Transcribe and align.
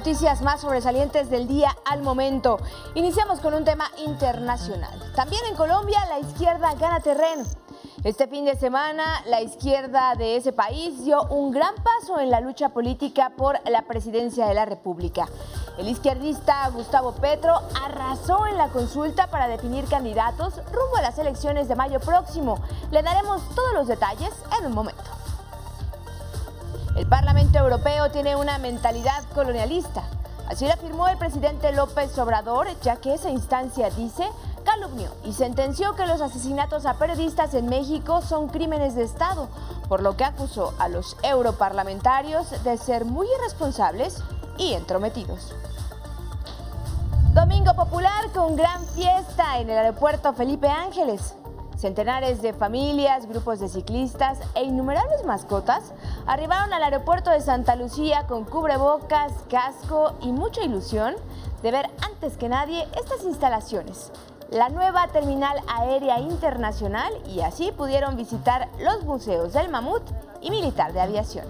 noticias 0.00 0.40
más 0.40 0.62
sobresalientes 0.62 1.28
del 1.28 1.46
día 1.46 1.76
al 1.84 2.02
momento. 2.02 2.58
Iniciamos 2.94 3.38
con 3.40 3.52
un 3.52 3.66
tema 3.66 3.84
internacional. 3.98 4.98
También 5.14 5.42
en 5.44 5.54
Colombia 5.54 5.98
la 6.08 6.18
izquierda 6.20 6.72
gana 6.72 7.00
terreno. 7.00 7.44
Este 8.02 8.26
fin 8.26 8.46
de 8.46 8.56
semana, 8.56 9.22
la 9.26 9.42
izquierda 9.42 10.14
de 10.14 10.36
ese 10.36 10.54
país 10.54 11.04
dio 11.04 11.24
un 11.24 11.50
gran 11.50 11.74
paso 11.74 12.18
en 12.18 12.30
la 12.30 12.40
lucha 12.40 12.70
política 12.70 13.32
por 13.36 13.60
la 13.68 13.82
presidencia 13.82 14.46
de 14.46 14.54
la 14.54 14.64
República. 14.64 15.28
El 15.76 15.86
izquierdista 15.86 16.66
Gustavo 16.70 17.12
Petro 17.12 17.52
arrasó 17.84 18.46
en 18.46 18.56
la 18.56 18.68
consulta 18.68 19.26
para 19.26 19.48
definir 19.48 19.84
candidatos 19.84 20.54
rumbo 20.72 20.96
a 20.96 21.02
las 21.02 21.18
elecciones 21.18 21.68
de 21.68 21.76
mayo 21.76 22.00
próximo. 22.00 22.58
Le 22.90 23.02
daremos 23.02 23.42
todos 23.54 23.74
los 23.74 23.86
detalles 23.86 24.30
en 24.58 24.64
un 24.64 24.72
momento. 24.72 25.19
El 27.00 27.06
Parlamento 27.06 27.56
Europeo 27.56 28.10
tiene 28.10 28.36
una 28.36 28.58
mentalidad 28.58 29.24
colonialista. 29.34 30.02
Así 30.50 30.66
lo 30.66 30.74
afirmó 30.74 31.08
el 31.08 31.16
presidente 31.16 31.72
López 31.72 32.18
Obrador, 32.18 32.66
ya 32.82 32.96
que 32.96 33.14
esa 33.14 33.30
instancia 33.30 33.88
dice 33.88 34.28
calumnió 34.66 35.08
y 35.24 35.32
sentenció 35.32 35.94
que 35.94 36.04
los 36.04 36.20
asesinatos 36.20 36.84
a 36.84 36.98
periodistas 36.98 37.54
en 37.54 37.70
México 37.70 38.20
son 38.20 38.48
crímenes 38.48 38.96
de 38.96 39.04
Estado, 39.04 39.48
por 39.88 40.02
lo 40.02 40.18
que 40.18 40.24
acusó 40.24 40.74
a 40.78 40.88
los 40.88 41.16
europarlamentarios 41.22 42.62
de 42.64 42.76
ser 42.76 43.06
muy 43.06 43.26
irresponsables 43.38 44.22
y 44.58 44.74
entrometidos. 44.74 45.54
Domingo 47.32 47.72
Popular 47.72 48.30
con 48.34 48.56
gran 48.56 48.84
fiesta 48.88 49.58
en 49.58 49.70
el 49.70 49.78
aeropuerto 49.78 50.34
Felipe 50.34 50.68
Ángeles. 50.68 51.34
Centenares 51.80 52.42
de 52.42 52.52
familias, 52.52 53.26
grupos 53.26 53.58
de 53.58 53.70
ciclistas 53.70 54.38
e 54.54 54.64
innumerables 54.64 55.24
mascotas 55.24 55.94
arribaron 56.26 56.74
al 56.74 56.82
aeropuerto 56.82 57.30
de 57.30 57.40
Santa 57.40 57.74
Lucía 57.74 58.26
con 58.26 58.44
cubrebocas, 58.44 59.32
casco 59.48 60.12
y 60.20 60.30
mucha 60.30 60.62
ilusión 60.62 61.14
de 61.62 61.70
ver 61.70 61.86
antes 62.04 62.36
que 62.36 62.50
nadie 62.50 62.86
estas 63.00 63.24
instalaciones, 63.24 64.12
la 64.50 64.68
nueva 64.68 65.08
terminal 65.08 65.56
aérea 65.68 66.20
internacional 66.20 67.14
y 67.26 67.40
así 67.40 67.72
pudieron 67.72 68.14
visitar 68.14 68.68
los 68.78 69.02
museos 69.04 69.54
del 69.54 69.70
Mamut 69.70 70.02
y 70.42 70.50
Militar 70.50 70.92
de 70.92 71.00
Aviación. 71.00 71.46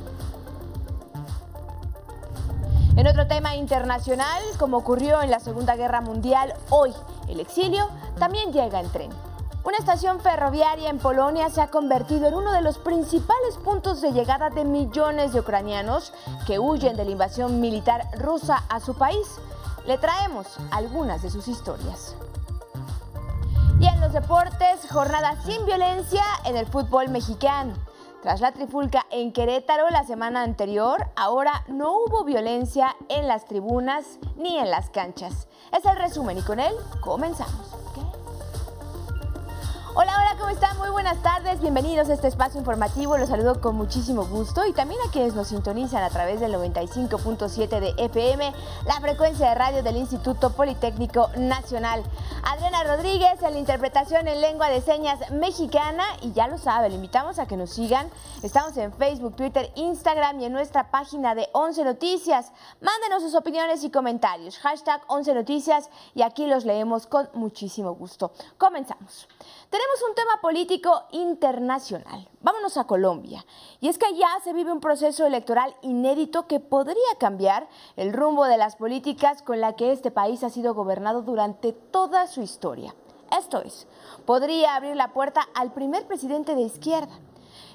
En 2.96 3.08
otro 3.08 3.26
tema 3.26 3.56
internacional, 3.56 4.40
como 4.60 4.76
ocurrió 4.76 5.22
en 5.22 5.30
la 5.32 5.40
Segunda 5.40 5.74
Guerra 5.74 6.00
Mundial, 6.00 6.54
hoy 6.68 6.92
el 7.26 7.40
exilio 7.40 7.88
también 8.20 8.52
llega 8.52 8.78
en 8.78 8.90
tren. 8.90 9.10
Una 9.62 9.76
estación 9.76 10.20
ferroviaria 10.20 10.88
en 10.88 10.98
Polonia 10.98 11.50
se 11.50 11.60
ha 11.60 11.66
convertido 11.66 12.26
en 12.26 12.34
uno 12.34 12.50
de 12.52 12.62
los 12.62 12.78
principales 12.78 13.58
puntos 13.62 14.00
de 14.00 14.12
llegada 14.12 14.48
de 14.48 14.64
millones 14.64 15.34
de 15.34 15.40
ucranianos 15.40 16.14
que 16.46 16.58
huyen 16.58 16.96
de 16.96 17.04
la 17.04 17.10
invasión 17.10 17.60
militar 17.60 18.08
rusa 18.18 18.64
a 18.70 18.80
su 18.80 18.94
país. 18.94 19.26
Le 19.86 19.98
traemos 19.98 20.46
algunas 20.70 21.22
de 21.22 21.28
sus 21.28 21.46
historias. 21.46 22.16
Y 23.78 23.86
en 23.86 24.00
los 24.00 24.14
deportes, 24.14 24.90
jornada 24.90 25.36
sin 25.44 25.66
violencia 25.66 26.24
en 26.46 26.56
el 26.56 26.66
fútbol 26.66 27.10
mexicano. 27.10 27.74
Tras 28.22 28.40
la 28.40 28.52
trifulca 28.52 29.04
en 29.10 29.30
Querétaro 29.30 29.90
la 29.90 30.04
semana 30.04 30.42
anterior, 30.42 31.06
ahora 31.16 31.64
no 31.68 31.92
hubo 31.92 32.24
violencia 32.24 32.96
en 33.10 33.28
las 33.28 33.44
tribunas 33.44 34.18
ni 34.36 34.58
en 34.58 34.70
las 34.70 34.88
canchas. 34.88 35.48
Es 35.76 35.84
el 35.84 35.96
resumen 35.96 36.38
y 36.38 36.42
con 36.42 36.60
él 36.60 36.72
comenzamos. 37.00 37.89
Hola, 39.92 40.14
hola, 40.14 40.36
¿cómo 40.38 40.50
están? 40.50 40.78
Muy 40.78 40.88
buenas 40.90 41.20
tardes, 41.20 41.60
bienvenidos 41.60 42.08
a 42.08 42.12
este 42.12 42.28
espacio 42.28 42.60
informativo, 42.60 43.18
los 43.18 43.28
saludo 43.28 43.60
con 43.60 43.74
muchísimo 43.74 44.24
gusto 44.24 44.64
y 44.64 44.72
también 44.72 45.00
a 45.04 45.10
quienes 45.10 45.34
nos 45.34 45.48
sintonizan 45.48 46.04
a 46.04 46.10
través 46.10 46.38
del 46.38 46.54
95.7 46.54 47.80
de 47.80 47.94
FM, 48.04 48.52
la 48.86 49.00
frecuencia 49.00 49.48
de 49.48 49.54
radio 49.56 49.82
del 49.82 49.96
Instituto 49.96 50.50
Politécnico 50.50 51.28
Nacional. 51.36 52.04
Adriana 52.44 52.84
Rodríguez 52.84 53.42
en 53.42 53.54
la 53.54 53.58
interpretación 53.58 54.28
en 54.28 54.40
lengua 54.40 54.68
de 54.68 54.80
señas 54.80 55.18
mexicana 55.32 56.04
y 56.22 56.32
ya 56.34 56.46
lo 56.46 56.56
sabe, 56.56 56.88
le 56.88 56.94
invitamos 56.94 57.40
a 57.40 57.46
que 57.46 57.56
nos 57.56 57.70
sigan, 57.70 58.08
estamos 58.44 58.76
en 58.76 58.92
Facebook, 58.92 59.34
Twitter, 59.34 59.72
Instagram 59.74 60.38
y 60.38 60.44
en 60.44 60.52
nuestra 60.52 60.92
página 60.92 61.34
de 61.34 61.48
11 61.52 61.82
Noticias. 61.84 62.52
Mándenos 62.80 63.24
sus 63.24 63.34
opiniones 63.34 63.82
y 63.82 63.90
comentarios, 63.90 64.56
hashtag 64.58 65.02
11 65.08 65.34
Noticias 65.34 65.90
y 66.14 66.22
aquí 66.22 66.46
los 66.46 66.64
leemos 66.64 67.08
con 67.08 67.28
muchísimo 67.34 67.92
gusto. 67.96 68.30
Comenzamos. 68.56 69.26
Tenemos 69.80 70.02
un 70.10 70.14
tema 70.14 70.40
político 70.42 71.04
internacional. 71.10 72.28
Vámonos 72.42 72.76
a 72.76 72.86
Colombia. 72.86 73.46
Y 73.80 73.88
es 73.88 73.96
que 73.96 74.04
allá 74.04 74.28
se 74.44 74.52
vive 74.52 74.70
un 74.70 74.80
proceso 74.80 75.24
electoral 75.24 75.74
inédito 75.80 76.46
que 76.46 76.60
podría 76.60 77.14
cambiar 77.18 77.66
el 77.96 78.12
rumbo 78.12 78.44
de 78.44 78.58
las 78.58 78.76
políticas 78.76 79.40
con 79.40 79.58
la 79.58 79.76
que 79.76 79.92
este 79.92 80.10
país 80.10 80.44
ha 80.44 80.50
sido 80.50 80.74
gobernado 80.74 81.22
durante 81.22 81.72
toda 81.72 82.26
su 82.26 82.42
historia. 82.42 82.94
Esto 83.34 83.62
es, 83.62 83.86
podría 84.26 84.74
abrir 84.74 84.96
la 84.96 85.14
puerta 85.14 85.48
al 85.54 85.72
primer 85.72 86.06
presidente 86.06 86.54
de 86.54 86.60
izquierda. 86.60 87.18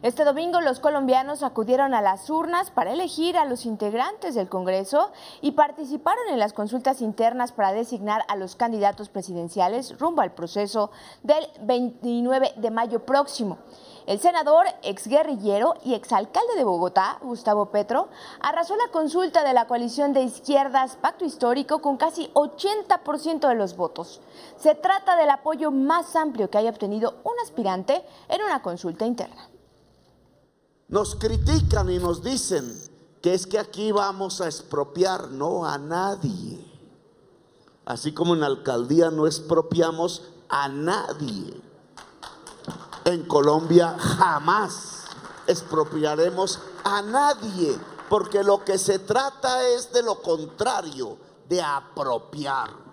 Este 0.05 0.23
domingo 0.23 0.61
los 0.61 0.79
colombianos 0.79 1.41
acudieron 1.41 1.95
a 1.95 2.01
las 2.03 2.29
urnas 2.29 2.69
para 2.69 2.93
elegir 2.93 3.39
a 3.39 3.45
los 3.45 3.65
integrantes 3.65 4.35
del 4.35 4.47
Congreso 4.47 5.11
y 5.41 5.53
participaron 5.53 6.27
en 6.29 6.37
las 6.37 6.53
consultas 6.53 7.01
internas 7.01 7.51
para 7.51 7.73
designar 7.73 8.23
a 8.27 8.35
los 8.35 8.55
candidatos 8.55 9.09
presidenciales 9.09 9.97
rumbo 9.97 10.21
al 10.21 10.35
proceso 10.35 10.91
del 11.23 11.47
29 11.61 12.53
de 12.55 12.69
mayo 12.69 13.03
próximo. 13.03 13.57
El 14.05 14.19
senador, 14.19 14.67
exguerrillero 14.83 15.73
y 15.83 15.95
exalcalde 15.95 16.53
de 16.55 16.65
Bogotá, 16.65 17.17
Gustavo 17.23 17.71
Petro, 17.71 18.09
arrasó 18.41 18.75
la 18.75 18.91
consulta 18.91 19.43
de 19.43 19.53
la 19.53 19.65
coalición 19.65 20.13
de 20.13 20.21
izquierdas 20.21 20.97
Pacto 20.97 21.25
Histórico 21.25 21.81
con 21.81 21.97
casi 21.97 22.29
80% 22.35 23.47
de 23.47 23.55
los 23.55 23.75
votos. 23.75 24.21
Se 24.55 24.75
trata 24.75 25.15
del 25.15 25.31
apoyo 25.31 25.71
más 25.71 26.15
amplio 26.15 26.51
que 26.51 26.59
haya 26.59 26.69
obtenido 26.69 27.15
un 27.23 27.33
aspirante 27.41 28.05
en 28.29 28.43
una 28.43 28.61
consulta 28.61 29.07
interna. 29.07 29.49
Nos 30.87 31.15
critican 31.15 31.89
y 31.89 31.97
nos 31.97 32.23
dicen 32.23 32.79
que 33.21 33.33
es 33.33 33.47
que 33.47 33.57
aquí 33.57 33.91
vamos 33.91 34.39
a 34.41 34.45
expropiar, 34.45 35.31
no 35.31 35.65
a 35.65 35.77
nadie. 35.77 36.63
Así 37.85 38.13
como 38.13 38.33
en 38.33 38.41
la 38.41 38.47
alcaldía 38.47 39.09
no 39.09 39.25
expropiamos 39.25 40.23
a 40.47 40.69
nadie. 40.69 41.59
En 43.03 43.25
Colombia 43.25 43.97
jamás 43.97 45.05
expropiaremos 45.47 46.59
a 46.83 47.01
nadie, 47.01 47.77
porque 48.09 48.43
lo 48.43 48.63
que 48.63 48.77
se 48.77 48.99
trata 48.99 49.67
es 49.67 49.91
de 49.91 50.03
lo 50.03 50.21
contrario, 50.21 51.17
de 51.49 51.61
apropiar. 51.61 52.84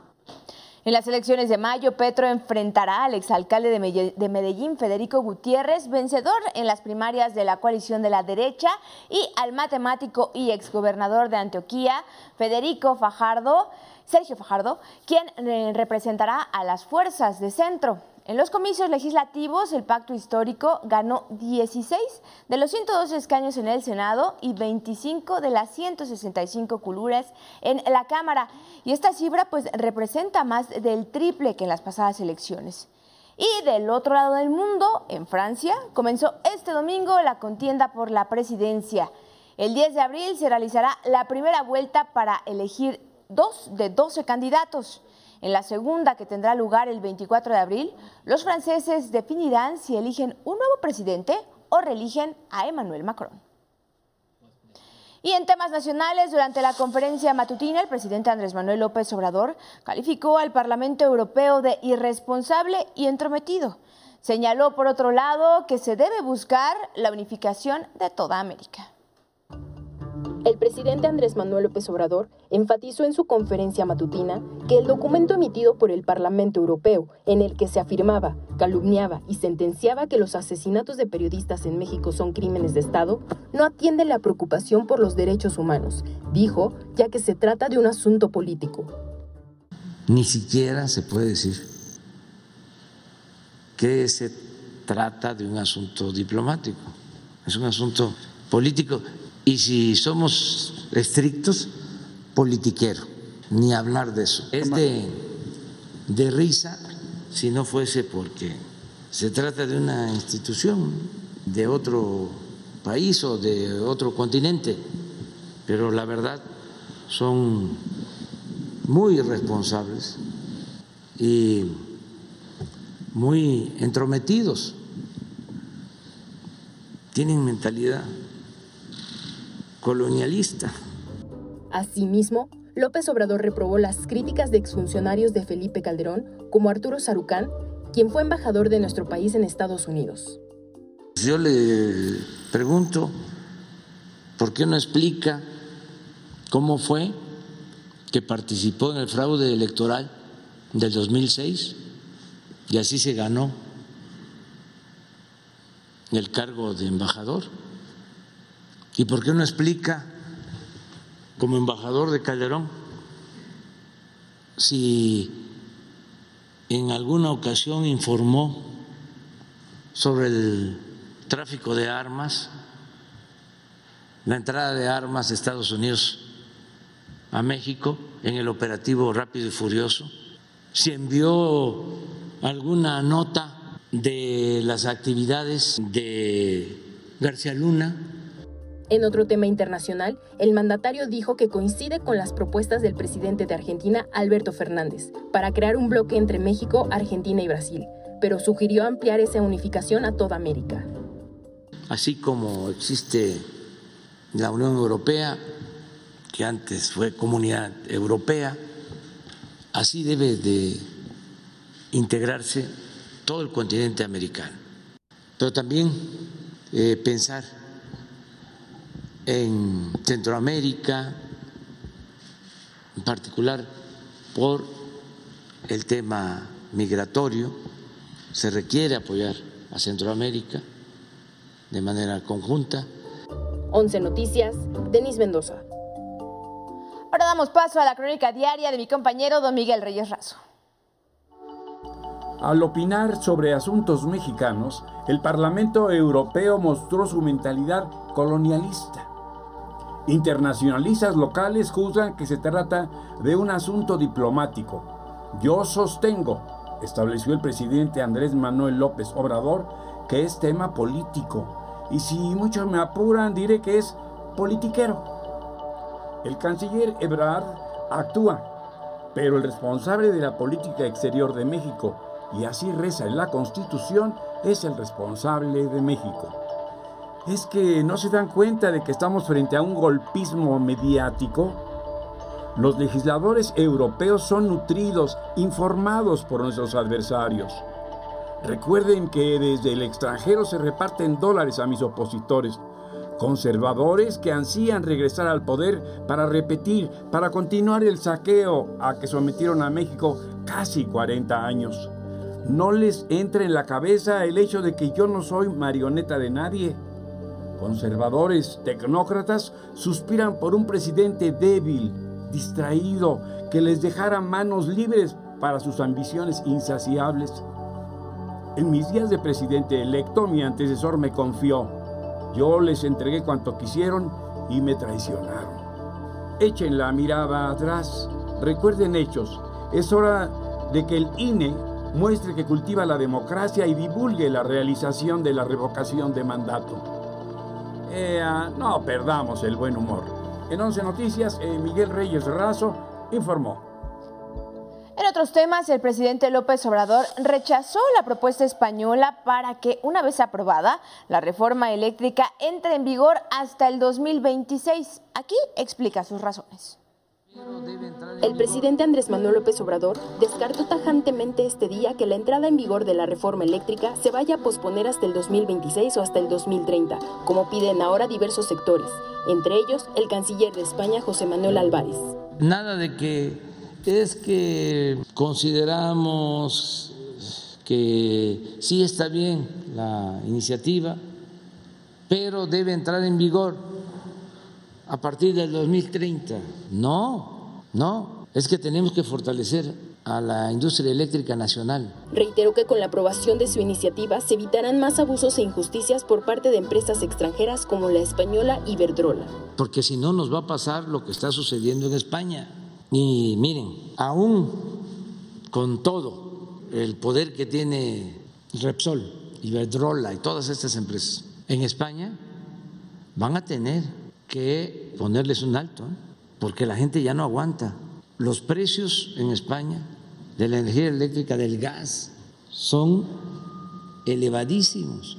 En 0.85 0.93
las 0.93 1.07
elecciones 1.07 1.49
de 1.49 1.59
mayo, 1.59 1.97
Petro 1.97 2.27
enfrentará 2.27 3.05
al 3.05 3.15
exalcalde 3.15 3.71
de 3.71 4.29
Medellín, 4.29 4.77
Federico 4.77 5.23
Gutiérrez, 5.23 5.89
vencedor 5.89 6.43
en 6.55 6.67
las 6.67 6.81
primarias 6.81 7.37
de 7.37 7.45
la 7.45 7.59
coalición 7.59 8.03
de 8.03 8.11
la 8.11 8.25
derecha, 8.25 8.69
y 9.09 9.31
al 9.37 9.53
matemático 9.53 10.33
y 10.35 10.51
exgobernador 10.51 11.29
de 11.29 11.37
Antioquía, 11.37 12.03
Federico 12.37 12.97
Fajardo, 12.97 13.71
Sergio 14.07 14.35
Fajardo, 14.35 14.81
quien 15.07 15.25
eh, 15.37 15.73
representará 15.73 16.43
a 16.43 16.65
las 16.65 16.85
fuerzas 16.85 17.39
de 17.39 17.53
centro. 17.53 17.99
En 18.25 18.37
los 18.37 18.51
comicios 18.51 18.89
legislativos, 18.89 19.73
el 19.73 19.83
pacto 19.83 20.15
histórico 20.15 20.79
ganó 20.85 21.27
16 21.31 22.01
de 22.47 22.57
los 22.57 22.71
112 22.71 23.17
escaños 23.17 23.57
en 23.57 23.67
el 23.67 23.83
Senado 23.83 24.37
y 24.41 24.53
25 24.53 25.41
de 25.41 25.51
las 25.51 25.71
165 25.71 26.79
culuras 26.79 27.33
en 27.63 27.83
la 27.93 28.05
Cámara. 28.05 28.49
Y 28.85 28.93
esta 28.93 29.13
cifra 29.13 29.47
pues 29.47 29.69
representa 29.73 30.45
más 30.45 30.69
del 30.69 31.11
triple 31.11 31.57
que 31.57 31.65
en 31.65 31.71
las 31.71 31.81
pasadas 31.81 32.21
elecciones. 32.21 32.89
Y 33.37 33.65
del 33.65 33.91
otro 33.91 34.15
lado 34.15 34.35
del 34.35 34.51
mundo, 34.51 35.05
en 35.09 35.27
Francia, 35.27 35.75
comenzó 35.93 36.35
este 36.55 36.71
domingo 36.71 37.21
la 37.23 37.41
contienda 37.41 37.93
por 37.93 38.13
la 38.13 38.29
presidencia. 38.29 39.11
El 39.57 39.75
10 39.75 39.95
de 39.95 40.01
abril 40.01 40.37
se 40.39 40.49
realizará 40.49 40.97
la 41.07 41.27
primera 41.27 41.63
vuelta 41.63 42.13
para 42.13 42.41
elegir 42.47 43.01
dos 43.29 43.71
de 43.73 43.91
12 43.91 44.25
candidatos. 44.25 45.03
En 45.43 45.53
la 45.53 45.65
segunda, 45.65 46.15
que 46.15 46.25
tendrá 46.25 46.55
lugar 46.55 46.89
el 46.89 47.01
24 47.01 47.53
de 47.53 47.61
abril, 47.61 47.95
los 48.25 48.45
franceses 48.45 49.11
definirán 49.11 49.77
si 49.77 49.97
eligen 49.97 50.39
un 50.45 50.57
nuevo 50.57 50.77
presidente 50.81 51.37
o 51.69 51.81
reeligen 51.81 52.37
a 52.49 52.69
Emmanuel 52.69 53.03
Macron. 53.03 53.43
Y 55.21 55.33
en 55.33 55.45
temas 55.45 55.73
nacionales, 55.73 56.31
durante 56.31 56.63
la 56.63 56.75
conferencia 56.75 57.35
matutina, 57.35 57.81
el 57.81 57.89
presidente 57.89 58.31
Andrés 58.31 58.55
Manuel 58.55 58.79
López 58.79 59.13
Obrador 59.13 59.57
calificó 59.83 60.39
al 60.39 60.53
Parlamento 60.53 61.05
Europeo 61.05 61.61
de 61.61 61.77
irresponsable 61.83 62.87
y 62.95 63.07
entrometido. 63.07 63.79
Señaló, 64.21 64.77
por 64.77 64.87
otro 64.87 65.11
lado, 65.11 65.67
que 65.67 65.79
se 65.79 65.97
debe 65.97 66.21
buscar 66.23 66.77
la 66.95 67.11
unificación 67.11 67.89
de 67.99 68.11
toda 68.11 68.39
América. 68.39 68.92
El 70.45 70.59
presidente 70.59 71.07
Andrés 71.07 71.37
Manuel 71.37 71.63
López 71.63 71.89
Obrador 71.89 72.29
enfatizó 72.51 73.05
en 73.05 73.13
su 73.13 73.27
conferencia 73.27 73.85
matutina 73.85 74.43
que 74.69 74.77
el 74.77 74.89
documento 74.89 75.35
emitido 75.35 75.79
por 75.79 75.93
el 75.93 76.03
Parlamento 76.03 76.59
Europeo, 76.59 77.09
en 77.27 77.43
el 77.43 77.57
que 77.57 77.69
se 77.69 77.79
afirmaba, 77.79 78.37
calumniaba 78.59 79.23
y 79.29 79.37
sentenciaba 79.37 80.09
que 80.09 80.19
los 80.19 80.35
asesinatos 80.35 80.97
de 80.97 81.07
periodistas 81.07 81.65
en 81.65 81.79
México 81.79 82.11
son 82.11 82.33
crímenes 82.33 82.75
de 82.75 82.81
Estado, 82.81 83.21
no 83.53 83.65
atiende 83.65 84.05
la 84.05 84.19
preocupación 84.19 84.89
por 84.89 84.99
los 84.99 85.15
derechos 85.15 85.59
humanos, 85.59 86.05
dijo, 86.33 86.75
ya 86.97 87.09
que 87.09 87.21
se 87.21 87.37
trata 87.37 87.69
de 87.69 87.79
un 87.79 87.87
asunto 87.87 88.31
político. 88.31 88.87
Ni 90.09 90.25
siquiera 90.25 90.89
se 90.89 91.03
puede 91.03 91.27
decir 91.27 91.55
que 93.77 94.09
se 94.09 94.33
trata 94.87 95.35
de 95.35 95.47
un 95.47 95.57
asunto 95.59 96.11
diplomático, 96.11 96.81
es 97.47 97.55
un 97.55 97.65
asunto 97.65 98.13
político 98.51 99.01
y 99.45 99.59
si 99.59 99.97
somos 99.97 100.87
estrictos, 100.93 101.69
politiquero, 102.35 103.03
ni 103.51 103.75
hablar 103.75 104.15
de 104.15 104.25
eso. 104.25 104.49
Es 104.53 104.71
de, 104.71 105.05
de 106.09 106.31
risa 106.31 106.79
si 107.33 107.51
no 107.51 107.65
fuese 107.65 108.05
porque 108.05 108.55
se 109.11 109.31
trata 109.31 109.67
de 109.67 109.77
una 109.77 110.13
institución 110.13 110.93
de 111.47 111.67
otro 111.67 112.31
país 112.85 113.23
o 113.25 113.39
de 113.39 113.81
otro 113.81 114.15
continente, 114.15 114.77
pero 115.67 115.91
la 115.91 116.05
verdad 116.05 116.41
son 117.09 117.71
muy 118.87 119.21
responsables 119.21 120.17
y 121.19 121.65
muy 123.15 123.73
entrometidos, 123.79 124.75
tienen 127.13 127.45
mentalidad 127.45 128.03
colonialista. 129.83 130.73
Asimismo, 131.71 132.49
López 132.75 133.09
Obrador 133.09 133.43
reprobó 133.43 133.77
las 133.77 134.07
críticas 134.07 134.51
de 134.51 134.57
exfuncionarios 134.57 135.35
de 135.35 135.45
Felipe 135.45 135.83
Calderón, 135.83 136.25
como 136.51 136.71
Arturo 136.71 137.01
Sarucán, 137.01 137.51
quien 137.93 138.09
fue 138.09 138.23
embajador 138.23 138.71
de 138.71 138.81
nuestro 138.81 139.09
país 139.09 139.35
en 139.35 139.45
Estados 139.45 139.89
Unidos. 139.89 140.41
Yo 141.17 141.37
le 141.37 142.17
pregunto, 142.51 143.11
¿por 144.39 144.55
qué 144.55 144.65
no 144.65 144.77
explica 144.77 145.43
cómo 146.51 146.79
fue 146.79 147.13
que 148.11 148.23
participó 148.23 148.93
en 148.93 148.99
el 148.99 149.09
fraude 149.09 149.53
electoral 149.53 150.11
del 150.73 150.93
2006 150.93 151.77
y 152.71 152.79
así 152.79 152.99
se 152.99 153.15
ganó 153.15 153.51
el 156.13 156.31
cargo 156.31 156.73
de 156.73 156.87
embajador? 156.87 157.45
¿Y 158.97 159.05
por 159.07 159.25
qué 159.25 159.33
no 159.33 159.41
explica 159.43 160.05
como 161.39 161.57
embajador 161.57 162.11
de 162.11 162.23
Calderón 162.23 162.69
si 164.57 165.31
en 166.69 166.91
alguna 166.91 167.31
ocasión 167.31 167.87
informó 167.87 168.63
sobre 169.93 170.27
el 170.27 170.79
tráfico 171.27 171.75
de 171.75 171.89
armas, 171.89 172.51
la 174.27 174.37
entrada 174.37 174.75
de 174.75 174.89
armas 174.89 175.29
de 175.29 175.35
Estados 175.35 175.73
Unidos 175.73 176.19
a 177.31 177.43
México 177.43 177.99
en 178.23 178.37
el 178.37 178.49
operativo 178.49 179.13
Rápido 179.13 179.49
y 179.49 179.51
Furioso, 179.51 180.11
si 180.73 180.93
envió 180.93 181.83
alguna 182.43 183.03
nota 183.03 183.55
de 183.91 184.61
las 184.65 184.85
actividades 184.85 185.81
de 185.91 186.79
García 187.21 187.55
Luna 187.55 187.97
en 188.93 189.05
otro 189.05 189.27
tema 189.27 189.47
internacional, 189.47 190.19
el 190.39 190.53
mandatario 190.53 191.07
dijo 191.07 191.35
que 191.35 191.49
coincide 191.49 191.99
con 192.01 192.19
las 192.19 192.35
propuestas 192.35 192.83
del 192.83 192.95
presidente 192.95 193.47
de 193.47 193.55
Argentina, 193.55 194.07
Alberto 194.13 194.53
Fernández, 194.53 195.13
para 195.33 195.51
crear 195.51 195.79
un 195.79 195.89
bloque 195.89 196.19
entre 196.19 196.39
México, 196.39 196.89
Argentina 196.91 197.41
y 197.41 197.49
Brasil, 197.49 197.87
pero 198.21 198.39
sugirió 198.39 198.85
ampliar 198.85 199.19
esa 199.21 199.41
unificación 199.41 200.05
a 200.05 200.13
toda 200.13 200.37
América. 200.37 200.87
Así 201.89 202.17
como 202.17 202.69
existe 202.69 203.39
la 204.35 204.51
Unión 204.51 204.77
Europea, 204.77 205.39
que 206.31 206.45
antes 206.45 206.93
fue 206.93 207.17
Comunidad 207.17 207.73
Europea, 207.89 208.59
así 209.73 210.03
debe 210.03 210.37
de 210.37 210.77
integrarse 211.93 212.69
todo 213.25 213.41
el 213.41 213.51
continente 213.51 214.05
americano. 214.05 214.53
Pero 215.39 215.51
también 215.51 215.91
eh, 216.75 217.01
pensar 217.03 217.62
en 219.27 219.93
Centroamérica, 220.05 221.15
en 222.97 223.05
particular 223.05 223.65
por 224.35 224.65
el 225.69 225.87
tema 225.87 226.49
migratorio. 226.73 227.53
Se 228.33 228.51
requiere 228.51 228.97
apoyar 228.97 229.37
a 229.71 229.79
Centroamérica 229.79 230.61
de 231.71 231.81
manera 231.81 232.21
conjunta. 232.23 232.85
11 233.73 234.01
Noticias, 234.01 234.55
Denis 234.91 235.19
Mendoza. 235.19 235.63
Ahora 237.11 237.27
damos 237.27 237.51
paso 237.51 237.79
a 237.79 237.85
la 237.85 237.95
crónica 237.95 238.33
diaria 238.33 238.71
de 238.71 238.79
mi 238.79 238.87
compañero 238.87 239.41
don 239.41 239.55
Miguel 239.55 239.83
Reyes 239.83 240.09
Razo. 240.09 240.37
Al 242.41 242.63
opinar 242.63 243.23
sobre 243.23 243.55
asuntos 243.55 244.05
mexicanos, 244.05 244.83
el 245.07 245.21
Parlamento 245.21 245.91
Europeo 245.91 246.59
mostró 246.59 247.07
su 247.07 247.21
mentalidad 247.21 247.85
colonialista 248.15 249.12
Internacionalistas 250.09 251.15
locales 251.15 251.71
juzgan 251.71 252.17
que 252.17 252.27
se 252.27 252.37
trata 252.37 252.89
de 253.21 253.37
un 253.37 253.51
asunto 253.51 253.97
diplomático. 253.97 254.83
Yo 255.41 255.65
sostengo, 255.65 256.41
estableció 256.83 257.33
el 257.33 257.41
presidente 257.41 258.03
Andrés 258.03 258.35
Manuel 258.35 258.79
López 258.79 259.13
Obrador, 259.15 259.69
que 260.09 260.25
es 260.25 260.41
tema 260.41 260.75
político. 260.75 261.47
Y 261.93 262.01
si 262.01 262.19
muchos 262.19 262.69
me 262.69 262.81
apuran, 262.81 263.33
diré 263.33 263.61
que 263.61 263.79
es 263.79 263.97
politiquero. 264.37 265.05
El 266.25 266.37
canciller 266.37 266.97
Ebrard 266.99 267.45
actúa, 267.89 268.43
pero 269.15 269.37
el 269.37 269.45
responsable 269.45 270.11
de 270.11 270.21
la 270.21 270.37
política 270.37 270.85
exterior 270.85 271.33
de 271.33 271.45
México, 271.45 271.95
y 272.33 272.45
así 272.45 272.73
reza 272.73 273.07
en 273.07 273.17
la 273.17 273.29
Constitución, 273.29 274.15
es 274.43 274.65
el 274.65 274.77
responsable 274.77 275.67
de 275.67 275.81
México 275.81 276.42
es 277.27 277.47
que 277.47 277.85
no 277.85 277.97
se 277.97 278.11
dan 278.11 278.29
cuenta 278.29 278.73
de 278.73 278.83
que 278.83 278.91
estamos 278.91 279.27
frente 279.27 279.57
a 279.57 279.63
un 279.63 279.75
golpismo 279.75 280.59
mediático. 280.59 281.53
Los 282.57 282.79
legisladores 282.79 283.53
europeos 283.57 284.25
son 284.25 284.49
nutridos, 284.49 285.17
informados 285.37 286.25
por 286.25 286.43
nuestros 286.43 286.75
adversarios. 286.75 287.53
Recuerden 288.43 289.09
que 289.09 289.39
desde 289.39 289.73
el 289.73 289.83
extranjero 289.83 290.45
se 290.45 290.59
reparten 290.59 291.21
dólares 291.21 291.61
a 291.61 291.67
mis 291.67 291.81
opositores, 291.81 292.59
conservadores 293.19 294.19
que 294.19 294.33
ansían 294.33 294.83
regresar 294.83 295.29
al 295.29 295.45
poder 295.45 295.81
para 296.09 296.27
repetir, 296.27 296.91
para 297.13 297.31
continuar 297.31 297.85
el 297.85 297.99
saqueo 297.99 298.77
a 298.81 298.99
que 298.99 299.07
sometieron 299.07 299.63
a 299.63 299.71
México 299.71 300.19
casi 300.45 300.85
40 300.87 301.47
años. 301.47 301.89
No 302.49 302.73
les 302.73 303.07
entre 303.11 303.45
en 303.45 303.55
la 303.55 303.65
cabeza 303.65 304.25
el 304.25 304.37
hecho 304.37 304.61
de 304.61 304.75
que 304.75 304.91
yo 304.91 305.07
no 305.07 305.23
soy 305.23 305.49
marioneta 305.49 306.19
de 306.19 306.31
nadie 306.31 306.77
Conservadores 307.63 308.59
tecnócratas 308.65 309.53
suspiran 309.75 310.41
por 310.41 310.53
un 310.53 310.67
presidente 310.67 311.31
débil, 311.31 311.93
distraído, 312.33 313.21
que 313.53 313.61
les 313.61 313.81
dejara 313.81 314.21
manos 314.21 314.67
libres 314.67 315.15
para 315.39 315.61
sus 315.61 315.79
ambiciones 315.79 316.43
insaciables. 316.45 317.33
En 318.57 318.73
mis 318.73 318.91
días 318.91 319.11
de 319.11 319.19
presidente 319.21 319.81
electo, 319.81 320.27
mi 320.27 320.43
antecesor 320.43 320.99
me 320.99 321.13
confió. 321.13 321.69
Yo 322.35 322.59
les 322.59 322.83
entregué 322.83 323.23
cuanto 323.23 323.57
quisieron 323.57 324.11
y 324.51 324.61
me 324.61 324.75
traicionaron. 324.75 325.55
Echen 326.41 326.77
la 326.77 326.91
mirada 326.91 327.49
atrás, 327.49 328.09
recuerden 328.41 328.97
hechos. 328.97 329.41
Es 329.73 329.93
hora 329.93 330.29
de 330.73 330.85
que 330.85 330.97
el 330.97 331.09
INE 331.17 331.55
muestre 331.95 332.35
que 332.35 332.45
cultiva 332.45 332.85
la 332.85 332.99
democracia 332.99 333.69
y 333.69 333.75
divulgue 333.75 334.29
la 334.31 334.43
realización 334.43 335.23
de 335.23 335.33
la 335.33 335.45
revocación 335.45 336.13
de 336.13 336.25
mandato. 336.25 336.92
Eh, 337.95 338.25
no 338.57 338.83
perdamos 338.85 339.45
el 339.45 339.55
buen 339.55 339.77
humor. 339.77 340.05
En 340.51 340.61
11 340.61 340.83
Noticias, 340.83 341.39
eh, 341.43 341.59
Miguel 341.59 341.91
Reyes 341.91 342.25
Razo 342.25 342.75
informó. 343.13 343.73
En 344.97 345.07
otros 345.07 345.33
temas, 345.33 345.69
el 345.69 345.81
presidente 345.81 346.31
López 346.31 346.65
Obrador 346.65 347.05
rechazó 347.19 347.81
la 347.97 348.05
propuesta 348.05 348.45
española 348.45 349.19
para 349.25 349.61
que, 349.61 349.79
una 349.83 350.01
vez 350.01 350.21
aprobada, 350.21 350.81
la 351.09 351.21
reforma 351.21 351.73
eléctrica 351.73 352.33
entre 352.41 352.77
en 352.77 352.85
vigor 352.85 353.19
hasta 353.31 353.69
el 353.69 353.79
2026. 353.79 355.03
Aquí 355.15 355.37
explica 355.57 356.05
sus 356.05 356.21
razones. 356.21 356.82
El 358.23 358.37
presidente 358.37 358.83
Andrés 358.83 359.09
Manuel 359.09 359.35
López 359.35 359.61
Obrador 359.61 359.99
descartó 360.21 360.67
tajantemente 360.67 361.47
este 361.47 361.67
día 361.67 361.95
que 361.95 362.07
la 362.07 362.15
entrada 362.15 362.47
en 362.47 362.57
vigor 362.57 362.85
de 362.85 362.95
la 362.95 363.07
reforma 363.07 363.45
eléctrica 363.45 363.95
se 363.97 364.11
vaya 364.11 364.35
a 364.35 364.39
posponer 364.39 364.87
hasta 364.87 365.07
el 365.07 365.15
2026 365.15 365.97
o 365.97 366.03
hasta 366.03 366.19
el 366.19 366.29
2030, 366.29 366.99
como 367.25 367.49
piden 367.49 367.81
ahora 367.81 368.07
diversos 368.07 368.47
sectores, 368.49 368.89
entre 369.29 369.55
ellos 369.55 369.87
el 369.97 370.09
canciller 370.09 370.53
de 370.53 370.63
España, 370.63 371.01
José 371.01 371.25
Manuel 371.27 371.57
Álvarez. 371.57 371.97
Nada 372.39 372.77
de 372.77 372.97
que 372.97 373.41
es 373.87 374.15
que 374.15 374.99
consideramos 375.15 376.93
que 377.65 378.57
sí 378.61 378.83
está 378.83 379.09
bien 379.09 379.49
la 379.75 380.21
iniciativa, 380.27 380.97
pero 382.09 382.47
debe 382.47 382.73
entrar 382.73 383.03
en 383.05 383.17
vigor 383.17 383.72
a 384.87 385.01
partir 385.01 385.35
del 385.35 385.53
2030. 385.53 386.39
No, 386.73 387.63
no, 387.73 388.27
es 388.35 388.49
que 388.49 388.59
tenemos 388.59 388.93
que 388.93 389.03
fortalecer 389.03 389.93
a 390.05 390.21
la 390.21 390.51
industria 390.51 390.91
eléctrica 390.91 391.37
nacional. 391.37 391.93
Reiteró 392.13 392.55
que 392.55 392.65
con 392.65 392.81
la 392.81 392.87
aprobación 392.87 393.39
de 393.39 393.47
su 393.47 393.61
iniciativa 393.61 394.21
se 394.21 394.35
evitarán 394.35 394.81
más 394.81 394.99
abusos 394.99 395.39
e 395.39 395.43
injusticias 395.43 396.05
por 396.05 396.25
parte 396.25 396.51
de 396.51 396.57
empresas 396.57 397.03
extranjeras 397.03 397.67
como 397.67 397.89
la 397.89 398.01
española 398.01 398.61
Iberdrola. 398.67 399.27
Porque 399.57 399.83
si 399.83 399.97
no 399.97 400.13
nos 400.13 400.33
va 400.33 400.41
a 400.41 400.47
pasar 400.47 400.89
lo 400.89 401.05
que 401.05 401.13
está 401.13 401.31
sucediendo 401.31 401.87
en 401.87 401.95
España. 401.95 402.49
Y 402.91 403.37
miren, 403.39 403.93
aún 403.97 404.51
con 405.51 405.83
todo 405.83 406.61
el 406.73 406.97
poder 406.97 407.35
que 407.35 407.47
tiene 407.47 408.21
Repsol, 408.61 409.13
Iberdrola 409.43 410.13
y 410.13 410.19
todas 410.19 410.49
estas 410.49 410.77
empresas 410.77 411.25
en 411.49 411.63
España, 411.63 412.19
van 413.15 413.37
a 413.37 413.45
tener 413.45 413.85
que 414.33 414.95
ponerles 414.97 415.43
un 415.43 415.57
alto, 415.57 415.83
¿eh? 415.83 415.95
porque 416.39 416.65
la 416.65 416.75
gente 416.75 417.03
ya 417.03 417.13
no 417.13 417.23
aguanta. 417.23 417.75
Los 418.17 418.41
precios 418.41 419.15
en 419.19 419.31
España 419.31 419.87
de 420.39 420.49
la 420.49 420.59
energía 420.59 420.89
eléctrica, 420.89 421.37
del 421.37 421.59
gas, 421.59 422.13
son 422.49 423.05
elevadísimos. 424.07 425.19